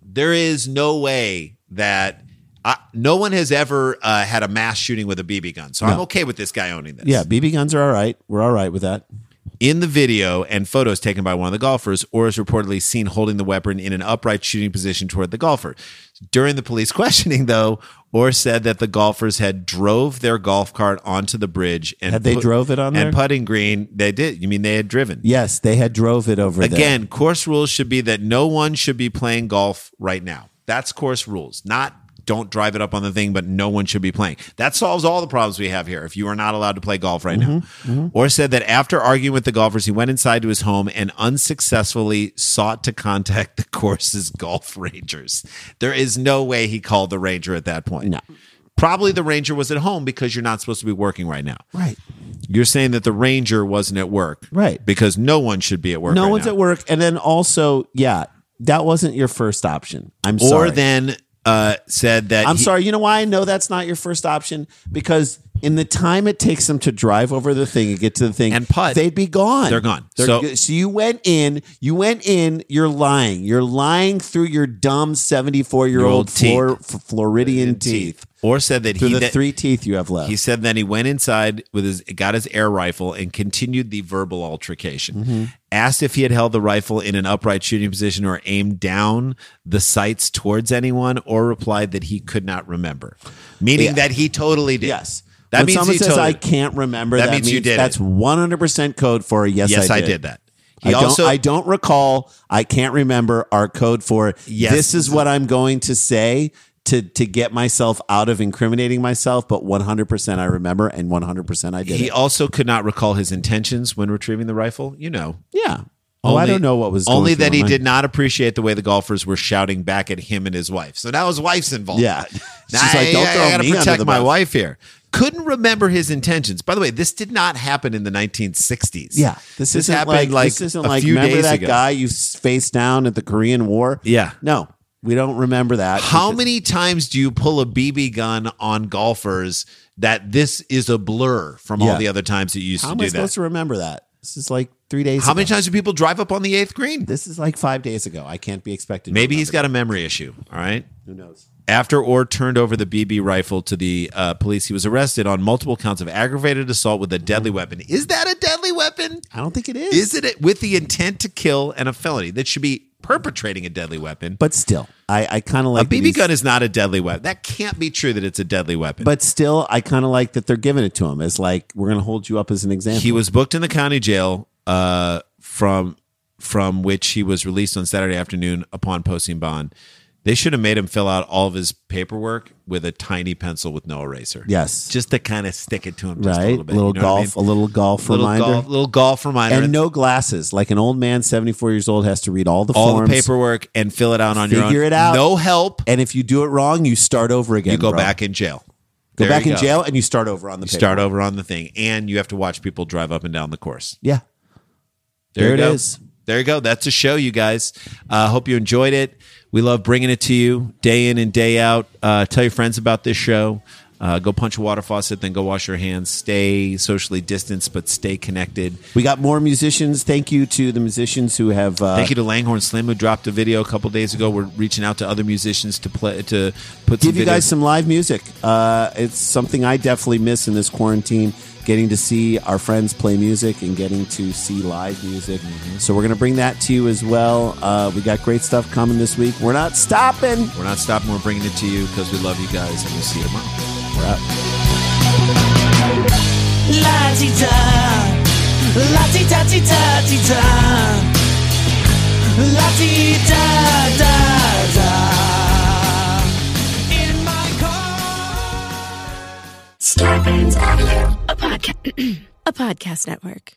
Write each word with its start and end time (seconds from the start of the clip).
there 0.00 0.32
is 0.32 0.68
no 0.68 0.98
way 0.98 1.56
that 1.72 2.22
I, 2.64 2.76
no 2.94 3.16
one 3.16 3.32
has 3.32 3.50
ever 3.50 3.96
uh, 4.00 4.24
had 4.24 4.44
a 4.44 4.48
mass 4.48 4.78
shooting 4.78 5.08
with 5.08 5.18
a 5.18 5.24
BB 5.24 5.54
gun. 5.56 5.74
So 5.74 5.86
I'm 5.86 5.98
okay 6.02 6.22
with 6.22 6.36
this 6.36 6.52
guy 6.52 6.70
owning 6.70 6.94
this. 6.94 7.06
Yeah, 7.06 7.24
BB 7.24 7.52
guns 7.52 7.74
are 7.74 7.82
all 7.82 7.92
right. 7.92 8.16
We're 8.28 8.42
all 8.42 8.52
right 8.52 8.70
with 8.72 8.82
that. 8.82 9.06
In 9.58 9.80
the 9.80 9.86
video 9.86 10.44
and 10.44 10.68
photos 10.68 11.00
taken 11.00 11.24
by 11.24 11.34
one 11.34 11.46
of 11.48 11.52
the 11.52 11.58
golfers, 11.58 12.04
Orr 12.12 12.26
is 12.28 12.36
reportedly 12.36 12.80
seen 12.82 13.06
holding 13.06 13.36
the 13.36 13.44
weapon 13.44 13.78
in 13.80 13.92
an 13.92 14.02
upright 14.02 14.44
shooting 14.44 14.70
position 14.70 15.08
toward 15.08 15.30
the 15.30 15.38
golfer. 15.38 15.74
During 16.30 16.56
the 16.56 16.62
police 16.62 16.92
questioning, 17.00 17.46
though, 17.46 17.78
Orr 18.12 18.32
said 18.32 18.64
that 18.64 18.78
the 18.78 18.86
golfers 18.86 19.38
had 19.38 19.64
drove 19.66 20.20
their 20.20 20.38
golf 20.38 20.72
cart 20.74 21.00
onto 21.04 21.38
the 21.38 21.48
bridge 21.48 21.94
and 22.00 22.12
Had 22.12 22.22
they 22.24 22.34
drove 22.34 22.70
it 22.70 22.78
on 22.78 22.92
there? 22.92 23.06
and 23.06 23.14
putting 23.14 23.44
green. 23.44 23.88
They 23.92 24.12
did. 24.12 24.42
You 24.42 24.48
mean 24.48 24.62
they 24.62 24.76
had 24.76 24.88
driven? 24.88 25.20
Yes, 25.22 25.58
they 25.58 25.76
had 25.76 25.92
drove 25.92 26.28
it 26.28 26.38
over 26.38 26.60
there. 26.66 26.74
Again, 26.76 27.06
course 27.06 27.46
rules 27.46 27.70
should 27.70 27.88
be 27.88 28.00
that 28.02 28.20
no 28.20 28.46
one 28.46 28.74
should 28.74 28.96
be 28.96 29.08
playing 29.10 29.48
golf 29.48 29.90
right 29.98 30.22
now. 30.22 30.50
That's 30.66 30.92
course 30.92 31.28
rules, 31.28 31.62
not 31.64 31.94
don't 32.26 32.50
drive 32.50 32.74
it 32.74 32.82
up 32.82 32.92
on 32.92 33.02
the 33.02 33.12
thing, 33.12 33.32
but 33.32 33.44
no 33.46 33.68
one 33.68 33.86
should 33.86 34.02
be 34.02 34.12
playing. 34.12 34.36
That 34.56 34.74
solves 34.74 35.04
all 35.04 35.20
the 35.20 35.26
problems 35.26 35.58
we 35.58 35.68
have 35.70 35.86
here 35.86 36.04
if 36.04 36.16
you 36.16 36.26
are 36.28 36.34
not 36.36 36.54
allowed 36.54 36.74
to 36.74 36.80
play 36.80 36.98
golf 36.98 37.24
right 37.24 37.38
now. 37.38 37.60
Mm-hmm. 37.84 38.08
Or 38.12 38.28
said 38.28 38.50
that 38.50 38.68
after 38.68 39.00
arguing 39.00 39.32
with 39.32 39.44
the 39.44 39.52
golfers, 39.52 39.86
he 39.86 39.92
went 39.92 40.10
inside 40.10 40.42
to 40.42 40.48
his 40.48 40.62
home 40.62 40.90
and 40.94 41.12
unsuccessfully 41.16 42.32
sought 42.36 42.84
to 42.84 42.92
contact 42.92 43.56
the 43.56 43.64
course's 43.64 44.30
golf 44.36 44.76
rangers. 44.76 45.44
There 45.78 45.92
is 45.92 46.18
no 46.18 46.42
way 46.44 46.66
he 46.66 46.80
called 46.80 47.10
the 47.10 47.18
ranger 47.18 47.54
at 47.54 47.64
that 47.64 47.86
point. 47.86 48.08
No. 48.08 48.20
Probably 48.76 49.10
the 49.12 49.22
ranger 49.22 49.54
was 49.54 49.70
at 49.70 49.78
home 49.78 50.04
because 50.04 50.34
you're 50.34 50.42
not 50.42 50.60
supposed 50.60 50.80
to 50.80 50.86
be 50.86 50.92
working 50.92 51.26
right 51.26 51.44
now. 51.44 51.56
Right. 51.72 51.96
You're 52.46 52.66
saying 52.66 52.90
that 52.90 53.04
the 53.04 53.12
ranger 53.12 53.64
wasn't 53.64 53.98
at 53.98 54.10
work. 54.10 54.46
Right. 54.52 54.84
Because 54.84 55.16
no 55.16 55.38
one 55.40 55.60
should 55.60 55.80
be 55.80 55.94
at 55.94 56.02
work 56.02 56.14
No 56.14 56.24
right 56.24 56.30
one's 56.30 56.44
now. 56.44 56.52
at 56.52 56.56
work. 56.58 56.84
And 56.88 57.00
then 57.00 57.16
also, 57.16 57.88
yeah, 57.94 58.24
that 58.60 58.84
wasn't 58.84 59.14
your 59.14 59.28
first 59.28 59.64
option. 59.64 60.12
I'm 60.24 60.36
or 60.36 60.40
sorry. 60.40 60.68
Or 60.68 60.72
then 60.72 61.16
uh, 61.46 61.76
said 61.86 62.28
that 62.30 62.46
I'm 62.46 62.56
he- 62.56 62.62
sorry. 62.62 62.84
You 62.84 62.92
know 62.92 62.98
why 62.98 63.20
I 63.20 63.24
know 63.24 63.44
that's 63.46 63.70
not 63.70 63.86
your 63.86 63.96
first 63.96 64.26
option? 64.26 64.66
Because 64.90 65.38
in 65.62 65.74
the 65.76 65.84
time 65.84 66.26
it 66.26 66.38
takes 66.38 66.66
them 66.66 66.78
to 66.80 66.92
drive 66.92 67.32
over 67.32 67.54
the 67.54 67.66
thing 67.66 67.90
and 67.90 67.98
get 67.98 68.14
to 68.16 68.26
the 68.28 68.32
thing 68.32 68.52
And 68.52 68.68
putt. 68.68 68.94
they'd 68.94 69.14
be 69.14 69.26
gone. 69.26 69.70
They're 69.70 69.80
gone. 69.80 70.04
so, 70.16 70.26
So- 70.42 70.54
so 70.54 70.72
you 70.72 70.88
went 70.88 71.20
in. 71.24 71.62
You 71.80 71.94
went 71.94 72.26
in. 72.26 72.62
You're 72.68 72.88
lying. 72.88 73.42
You're 73.44 73.62
lying 73.62 74.20
through 74.20 74.44
your 74.44 74.66
dumb 74.66 75.14
74 75.14 75.88
year 75.88 76.00
Your 76.00 76.06
old 76.08 76.14
old 76.16 76.28
teeth. 76.28 76.52
Flor- 76.52 76.76
Floridian 76.76 77.78
teeth. 77.78 78.24
or 78.42 78.60
said 78.60 78.82
that 78.84 78.98
Through 78.98 79.08
he 79.08 79.14
the 79.14 79.20
that- 79.20 79.32
three 79.32 79.50
teeth 79.52 79.86
you 79.86 79.96
have 79.96 80.10
left. 80.10 80.28
he 80.30 80.36
said 80.36 80.62
then 80.62 80.76
he 80.76 80.84
went 80.84 81.08
inside 81.08 81.64
with 81.72 81.84
his 81.84 82.02
got 82.14 82.34
his 82.34 82.46
air 82.48 82.70
rifle 82.70 83.12
and 83.12 83.32
continued 83.32 83.90
the 83.90 84.02
verbal 84.02 84.44
altercation. 84.44 85.14
Mm-hmm. 85.24 85.44
Asked 85.72 86.02
if 86.02 86.14
he 86.14 86.22
had 86.22 86.30
held 86.30 86.52
the 86.52 86.60
rifle 86.60 87.00
in 87.00 87.14
an 87.16 87.26
upright 87.26 87.62
shooting 87.64 87.90
position 87.90 88.24
or 88.24 88.40
aimed 88.46 88.78
down 88.78 89.34
the 89.64 89.80
sights 89.80 90.30
towards 90.30 90.70
anyone, 90.70 91.18
or 91.24 91.46
replied 91.46 91.90
that 91.92 92.04
he 92.04 92.20
could 92.20 92.44
not 92.44 92.66
remember, 92.68 93.16
meaning 93.60 93.86
Yeah. 93.86 93.92
that 93.94 94.12
he 94.12 94.28
totally 94.28 94.78
did. 94.78 94.86
yes. 94.88 95.22
That 95.50 95.58
when 95.60 95.66
means 95.66 95.78
someone 95.78 95.92
he 95.94 95.98
says 95.98 96.08
totally, 96.08 96.26
I 96.28 96.32
can't 96.32 96.74
remember, 96.74 97.16
That 97.18 97.26
that, 97.26 97.32
means 97.32 97.50
you 97.52 97.60
did. 97.60 97.78
That's 97.78 97.98
100 97.98 98.58
percent 98.58 98.96
code 98.96 99.24
for 99.24 99.46
yes. 99.46 99.70
Yes, 99.70 99.90
I 99.90 99.96
I 99.96 100.00
did, 100.00 100.06
did 100.06 100.22
that. 100.22 100.40
He 100.82 100.90
I 100.90 100.92
also- 100.94 101.22
don't. 101.22 101.30
I 101.30 101.36
don't 101.38 101.66
recall. 101.66 102.30
I 102.50 102.62
can't 102.64 102.92
remember 102.92 103.46
our 103.52 103.68
code 103.68 104.04
for. 104.04 104.34
Yes. 104.46 104.72
This 104.72 104.94
is 104.94 105.10
what 105.10 105.26
I'm 105.26 105.46
going 105.46 105.80
to 105.80 105.94
say 105.94 106.52
to 106.84 107.02
to 107.02 107.26
get 107.26 107.52
myself 107.52 108.00
out 108.08 108.28
of 108.28 108.40
incriminating 108.40 109.00
myself. 109.02 109.48
But 109.48 109.64
100 109.64 110.06
percent 110.08 110.40
I 110.40 110.44
remember, 110.44 110.88
and 110.88 111.08
100 111.10 111.46
percent 111.46 111.74
I 111.74 111.82
did. 111.82 111.96
He 111.96 112.06
it. 112.06 112.10
also 112.12 112.46
could 112.48 112.66
not 112.66 112.84
recall 112.84 113.14
his 113.14 113.32
intentions 113.32 113.96
when 113.96 114.10
retrieving 114.10 114.46
the 114.46 114.54
rifle. 114.54 114.94
You 114.98 115.10
know, 115.10 115.36
Yeah. 115.52 115.84
Oh, 116.24 116.36
I 116.36 116.46
don't 116.46 116.62
know 116.62 116.76
what 116.76 116.90
was 116.90 117.04
going 117.04 117.18
only 117.18 117.34
that 117.34 117.52
he 117.52 117.62
did 117.62 117.82
not 117.82 118.04
appreciate 118.04 118.56
the 118.56 118.62
way 118.62 118.74
the 118.74 118.82
golfers 118.82 119.24
were 119.24 119.36
shouting 119.36 119.82
back 119.82 120.10
at 120.10 120.18
him 120.18 120.46
and 120.46 120.54
his 120.54 120.70
wife. 120.70 120.96
So 120.96 121.10
now 121.10 121.28
his 121.28 121.40
wife's 121.40 121.72
involved. 121.72 122.02
Yeah. 122.02 122.24
Now, 122.72 122.78
She's 122.80 122.94
like, 122.94 123.12
"Don't 123.12 123.26
I, 123.26 123.32
throw 123.34 123.42
I 123.44 123.50
gotta 123.50 123.62
me 123.62 123.70
protect 123.72 124.04
my 124.04 124.18
bus." 124.18 124.24
wife 124.24 124.52
here. 124.52 124.78
Couldn't 125.12 125.44
remember 125.44 125.88
his 125.88 126.10
intentions. 126.10 126.62
By 126.62 126.74
the 126.74 126.80
way, 126.80 126.90
this 126.90 127.12
did 127.12 127.30
not 127.30 127.56
happen 127.56 127.94
in 127.94 128.02
the 128.02 128.10
1960s. 128.10 129.10
Yeah, 129.12 129.38
this, 129.56 129.74
isn't 129.76 129.94
happened 129.94 130.16
like, 130.16 130.30
like 130.30 130.46
this 130.48 130.60
isn't 130.60 130.84
a 130.84 130.88
like 130.88 131.02
few 131.04 131.14
remember 131.14 131.36
days 131.36 131.44
that 131.44 131.54
ago. 131.56 131.66
guy 131.68 131.90
you 131.90 132.08
faced 132.08 132.72
down 132.72 133.06
at 133.06 133.14
the 133.14 133.22
Korean 133.22 133.66
War? 133.66 134.00
Yeah. 134.02 134.32
No, 134.42 134.68
we 135.02 135.14
don't 135.14 135.36
remember 135.36 135.76
that. 135.76 136.00
How 136.00 136.32
many 136.32 136.60
times 136.60 137.08
do 137.08 137.20
you 137.20 137.30
pull 137.30 137.60
a 137.60 137.66
BB 137.66 138.14
gun 138.14 138.50
on 138.58 138.84
golfers 138.84 139.64
that 139.98 140.32
this 140.32 140.60
is 140.62 140.90
a 140.90 140.98
blur 140.98 141.56
from 141.58 141.80
all 141.82 141.96
the 141.96 142.08
other 142.08 142.22
times 142.22 142.52
that 142.54 142.60
you 142.60 142.72
used 142.72 142.82
How 142.82 142.88
to 142.88 142.92
am 142.92 143.00
I 143.00 143.04
do 143.04 143.10
supposed 143.10 143.34
to 143.34 143.42
remember 143.42 143.78
that? 143.78 144.05
This 144.26 144.36
is 144.36 144.50
like 144.50 144.70
three 144.90 145.04
days. 145.04 145.24
How 145.24 145.30
ago. 145.30 145.36
many 145.36 145.46
times 145.46 145.66
do 145.66 145.70
people 145.70 145.92
drive 145.92 146.18
up 146.18 146.32
on 146.32 146.42
the 146.42 146.56
eighth 146.56 146.74
green? 146.74 147.04
This 147.04 147.28
is 147.28 147.38
like 147.38 147.56
five 147.56 147.82
days 147.82 148.06
ago. 148.06 148.24
I 148.26 148.38
can't 148.38 148.64
be 148.64 148.72
expected. 148.72 149.10
to 149.10 149.14
Maybe 149.14 149.36
he's 149.36 149.50
got 149.52 149.64
a 149.64 149.68
memory 149.68 150.04
issue. 150.04 150.34
All 150.52 150.58
right. 150.58 150.84
Who 151.06 151.14
knows? 151.14 151.46
After 151.68 152.00
Orr 152.02 152.24
turned 152.24 152.58
over 152.58 152.76
the 152.76 152.86
BB 152.86 153.22
rifle 153.22 153.62
to 153.62 153.76
the 153.76 154.10
uh, 154.14 154.34
police, 154.34 154.66
he 154.66 154.72
was 154.72 154.84
arrested 154.84 155.26
on 155.26 155.42
multiple 155.42 155.76
counts 155.76 156.00
of 156.00 156.08
aggravated 156.08 156.68
assault 156.70 157.00
with 157.00 157.12
a 157.12 157.18
deadly 157.18 157.50
weapon. 157.50 157.80
Is 157.88 158.08
that 158.08 158.28
a 158.28 158.34
deadly 158.38 158.72
weapon? 158.72 159.20
I 159.32 159.38
don't 159.38 159.52
think 159.52 159.68
it 159.68 159.76
is. 159.76 159.94
Is 159.94 160.14
it 160.14 160.40
with 160.40 160.60
the 160.60 160.76
intent 160.76 161.20
to 161.20 161.28
kill 161.28 161.72
and 161.76 161.88
a 161.88 161.92
felony? 161.92 162.30
That 162.30 162.48
should 162.48 162.62
be 162.62 162.85
perpetrating 163.06 163.64
a 163.64 163.68
deadly 163.68 163.98
weapon. 163.98 164.34
But 164.34 164.52
still, 164.52 164.88
I, 165.08 165.28
I 165.30 165.40
kind 165.40 165.66
of 165.66 165.72
like 165.74 165.86
a 165.86 165.88
BB 165.88 166.16
gun 166.16 166.30
is 166.30 166.42
not 166.42 166.62
a 166.62 166.68
deadly 166.68 167.00
weapon. 167.00 167.22
That 167.22 167.44
can't 167.44 167.78
be 167.78 167.90
true 167.90 168.12
that 168.12 168.24
it's 168.24 168.40
a 168.40 168.44
deadly 168.44 168.74
weapon. 168.74 169.04
But 169.04 169.22
still, 169.22 169.66
I 169.70 169.80
kind 169.80 170.04
of 170.04 170.10
like 170.10 170.32
that 170.32 170.46
they're 170.46 170.56
giving 170.56 170.84
it 170.84 170.94
to 170.96 171.06
him 171.06 171.20
as 171.20 171.38
like 171.38 171.72
we're 171.74 171.88
going 171.88 172.00
to 172.00 172.04
hold 172.04 172.28
you 172.28 172.38
up 172.38 172.50
as 172.50 172.64
an 172.64 172.72
example. 172.72 173.00
He 173.00 173.12
was 173.12 173.30
booked 173.30 173.54
in 173.54 173.62
the 173.62 173.68
county 173.68 174.00
jail 174.00 174.48
uh, 174.66 175.20
from 175.40 175.96
from 176.38 176.82
which 176.82 177.08
he 177.08 177.22
was 177.22 177.46
released 177.46 177.76
on 177.76 177.86
Saturday 177.86 178.16
afternoon 178.16 178.64
upon 178.72 179.02
posting 179.02 179.38
bond. 179.38 179.74
They 180.26 180.34
should 180.34 180.52
have 180.54 180.60
made 180.60 180.76
him 180.76 180.88
fill 180.88 181.06
out 181.08 181.24
all 181.28 181.46
of 181.46 181.54
his 181.54 181.70
paperwork 181.70 182.50
with 182.66 182.84
a 182.84 182.90
tiny 182.90 183.36
pencil 183.36 183.72
with 183.72 183.86
no 183.86 184.02
eraser. 184.02 184.44
Yes. 184.48 184.88
just 184.88 185.12
to 185.12 185.20
kind 185.20 185.46
of 185.46 185.54
stick 185.54 185.86
it 185.86 185.96
to 185.98 186.08
him. 186.08 186.20
Just 186.20 186.40
right, 186.40 186.46
a 186.46 186.50
little 186.50 186.64
bit. 186.64 186.74
little 186.74 186.88
you 186.96 187.00
know 187.00 187.00
what 187.14 187.20
I 187.20 187.22
golf, 187.22 187.36
mean? 187.36 187.44
a 187.44 187.48
little 187.48 187.68
golf 187.68 188.08
little 188.08 188.26
reminder, 188.26 188.44
golf, 188.52 188.66
little 188.66 188.86
golf 188.88 189.24
reminder, 189.24 189.62
and 189.62 189.72
no 189.72 189.88
glasses. 189.88 190.52
Like 190.52 190.72
an 190.72 190.78
old 190.78 190.98
man, 190.98 191.22
seventy 191.22 191.52
four 191.52 191.70
years 191.70 191.88
old, 191.88 192.06
has 192.06 192.20
to 192.22 192.32
read 192.32 192.48
all 192.48 192.64
the 192.64 192.72
all 192.72 192.94
forms, 192.94 193.08
the 193.08 193.14
paperwork 193.14 193.68
and 193.72 193.94
fill 193.94 194.14
it 194.14 194.20
out 194.20 194.36
on 194.36 194.50
your 194.50 194.62
own. 194.64 194.68
Figure 194.70 194.82
it 194.82 194.92
out. 194.92 195.14
No 195.14 195.36
help. 195.36 195.80
and 195.86 196.00
if 196.00 196.16
you 196.16 196.24
do 196.24 196.42
it 196.42 196.48
wrong, 196.48 196.84
you 196.84 196.96
start 196.96 197.30
over 197.30 197.54
again. 197.54 197.70
You 197.74 197.78
go 197.78 197.90
bro. 197.90 197.98
back 197.98 198.20
in 198.20 198.32
jail. 198.32 198.64
go 199.14 199.26
There 199.26 199.28
back 199.28 199.46
in 199.46 199.56
jail, 199.56 199.82
and 199.82 199.94
you 199.94 200.02
start 200.02 200.26
over 200.26 200.50
on 200.50 200.58
the 200.58 200.66
You 200.66 200.72
start 200.72 200.98
over 200.98 201.20
on 201.20 201.36
the 201.36 201.44
thing, 201.44 201.70
and 201.76 202.10
you 202.10 202.16
have 202.16 202.26
to 202.28 202.36
watch 202.36 202.62
people 202.62 202.84
drive 202.84 203.12
up 203.12 203.22
and 203.22 203.32
down 203.32 203.50
the 203.50 203.56
course. 203.56 203.96
Yeah, 204.02 204.20
There, 205.34 205.44
There 205.44 205.54
it 205.54 205.58
go. 205.58 205.70
is. 205.70 206.00
There 206.26 206.38
you 206.38 206.44
go. 206.44 206.60
That's 206.60 206.86
a 206.86 206.90
show, 206.90 207.16
you 207.16 207.30
guys. 207.32 207.72
Uh, 208.10 208.28
hope 208.28 208.48
you 208.48 208.56
enjoyed 208.56 208.92
it. 208.92 209.16
We 209.52 209.62
love 209.62 209.82
bringing 209.82 210.10
it 210.10 210.20
to 210.22 210.34
you 210.34 210.74
day 210.82 211.08
in 211.08 211.18
and 211.18 211.32
day 211.32 211.58
out. 211.58 211.86
Uh, 212.02 212.26
tell 212.26 212.42
your 212.44 212.50
friends 212.50 212.78
about 212.78 213.04
this 213.04 213.16
show. 213.16 213.62
Uh, 213.98 214.18
go 214.18 214.30
punch 214.32 214.58
a 214.58 214.60
water 214.60 214.82
faucet, 214.82 215.22
then 215.22 215.32
go 215.32 215.42
wash 215.42 215.68
your 215.68 215.78
hands. 215.78 216.10
Stay 216.10 216.76
socially 216.76 217.22
distanced, 217.22 217.72
but 217.72 217.88
stay 217.88 218.18
connected. 218.18 218.76
we 218.94 219.02
got 219.02 219.18
more 219.20 219.40
musicians. 219.40 220.02
Thank 220.02 220.30
you 220.30 220.44
to 220.46 220.70
the 220.72 220.80
musicians 220.80 221.38
who 221.38 221.48
have. 221.48 221.80
Uh, 221.80 221.96
Thank 221.96 222.10
you 222.10 222.16
to 222.16 222.22
Langhorne 222.22 222.60
Slim 222.60 222.86
who 222.86 222.94
dropped 222.94 223.26
a 223.26 223.30
video 223.30 223.62
a 223.62 223.64
couple 223.64 223.88
days 223.88 224.12
ago. 224.12 224.28
We're 224.28 224.42
reaching 224.42 224.84
out 224.84 224.98
to 224.98 225.08
other 225.08 225.24
musicians 225.24 225.78
to 225.78 225.88
play 225.88 226.20
to 226.22 226.52
put 226.84 227.00
some 227.00 227.08
give 227.10 227.16
you 227.16 227.24
guys 227.24 227.46
some 227.46 227.62
live 227.62 227.88
music. 227.88 228.22
Uh, 228.42 228.90
it's 228.96 229.16
something 229.16 229.64
I 229.64 229.78
definitely 229.78 230.18
miss 230.18 230.46
in 230.46 230.52
this 230.52 230.68
quarantine. 230.68 231.32
Getting 231.66 231.88
to 231.88 231.96
see 231.96 232.38
our 232.38 232.60
friends 232.60 232.94
play 232.94 233.16
music 233.16 233.60
and 233.62 233.76
getting 233.76 234.06
to 234.06 234.30
see 234.32 234.62
live 234.62 235.02
music. 235.02 235.40
Mm-hmm. 235.40 235.78
So 235.78 235.94
we're 235.94 236.02
going 236.02 236.14
to 236.14 236.18
bring 236.18 236.36
that 236.36 236.60
to 236.60 236.72
you 236.72 236.86
as 236.86 237.04
well. 237.04 237.58
Uh, 237.60 237.90
we 237.92 238.02
got 238.02 238.22
great 238.22 238.42
stuff 238.42 238.70
coming 238.70 238.98
this 238.98 239.18
week. 239.18 239.34
We're 239.40 239.52
not 239.52 239.76
stopping. 239.76 240.48
We're 240.56 240.62
not 240.62 240.78
stopping. 240.78 241.10
We're 241.10 241.18
bringing 241.18 241.44
it 241.44 241.56
to 241.56 241.66
you 241.66 241.88
because 241.88 242.12
we 242.12 242.18
love 242.20 242.38
you 242.38 242.46
guys, 242.52 242.84
and 242.84 242.92
we'll 242.94 243.02
see 243.02 243.18
you 243.18 243.26
tomorrow. 243.26 243.44
We're 243.98 244.06
out. 244.06 244.20
La 246.70 247.14
ti 247.18 247.30
da, 254.78 255.05
Starburns 259.86 260.56
Audio. 260.56 261.16
a 261.28 261.36
podcast, 261.36 262.18
a 262.46 262.52
podcast 262.52 263.06
network. 263.06 263.52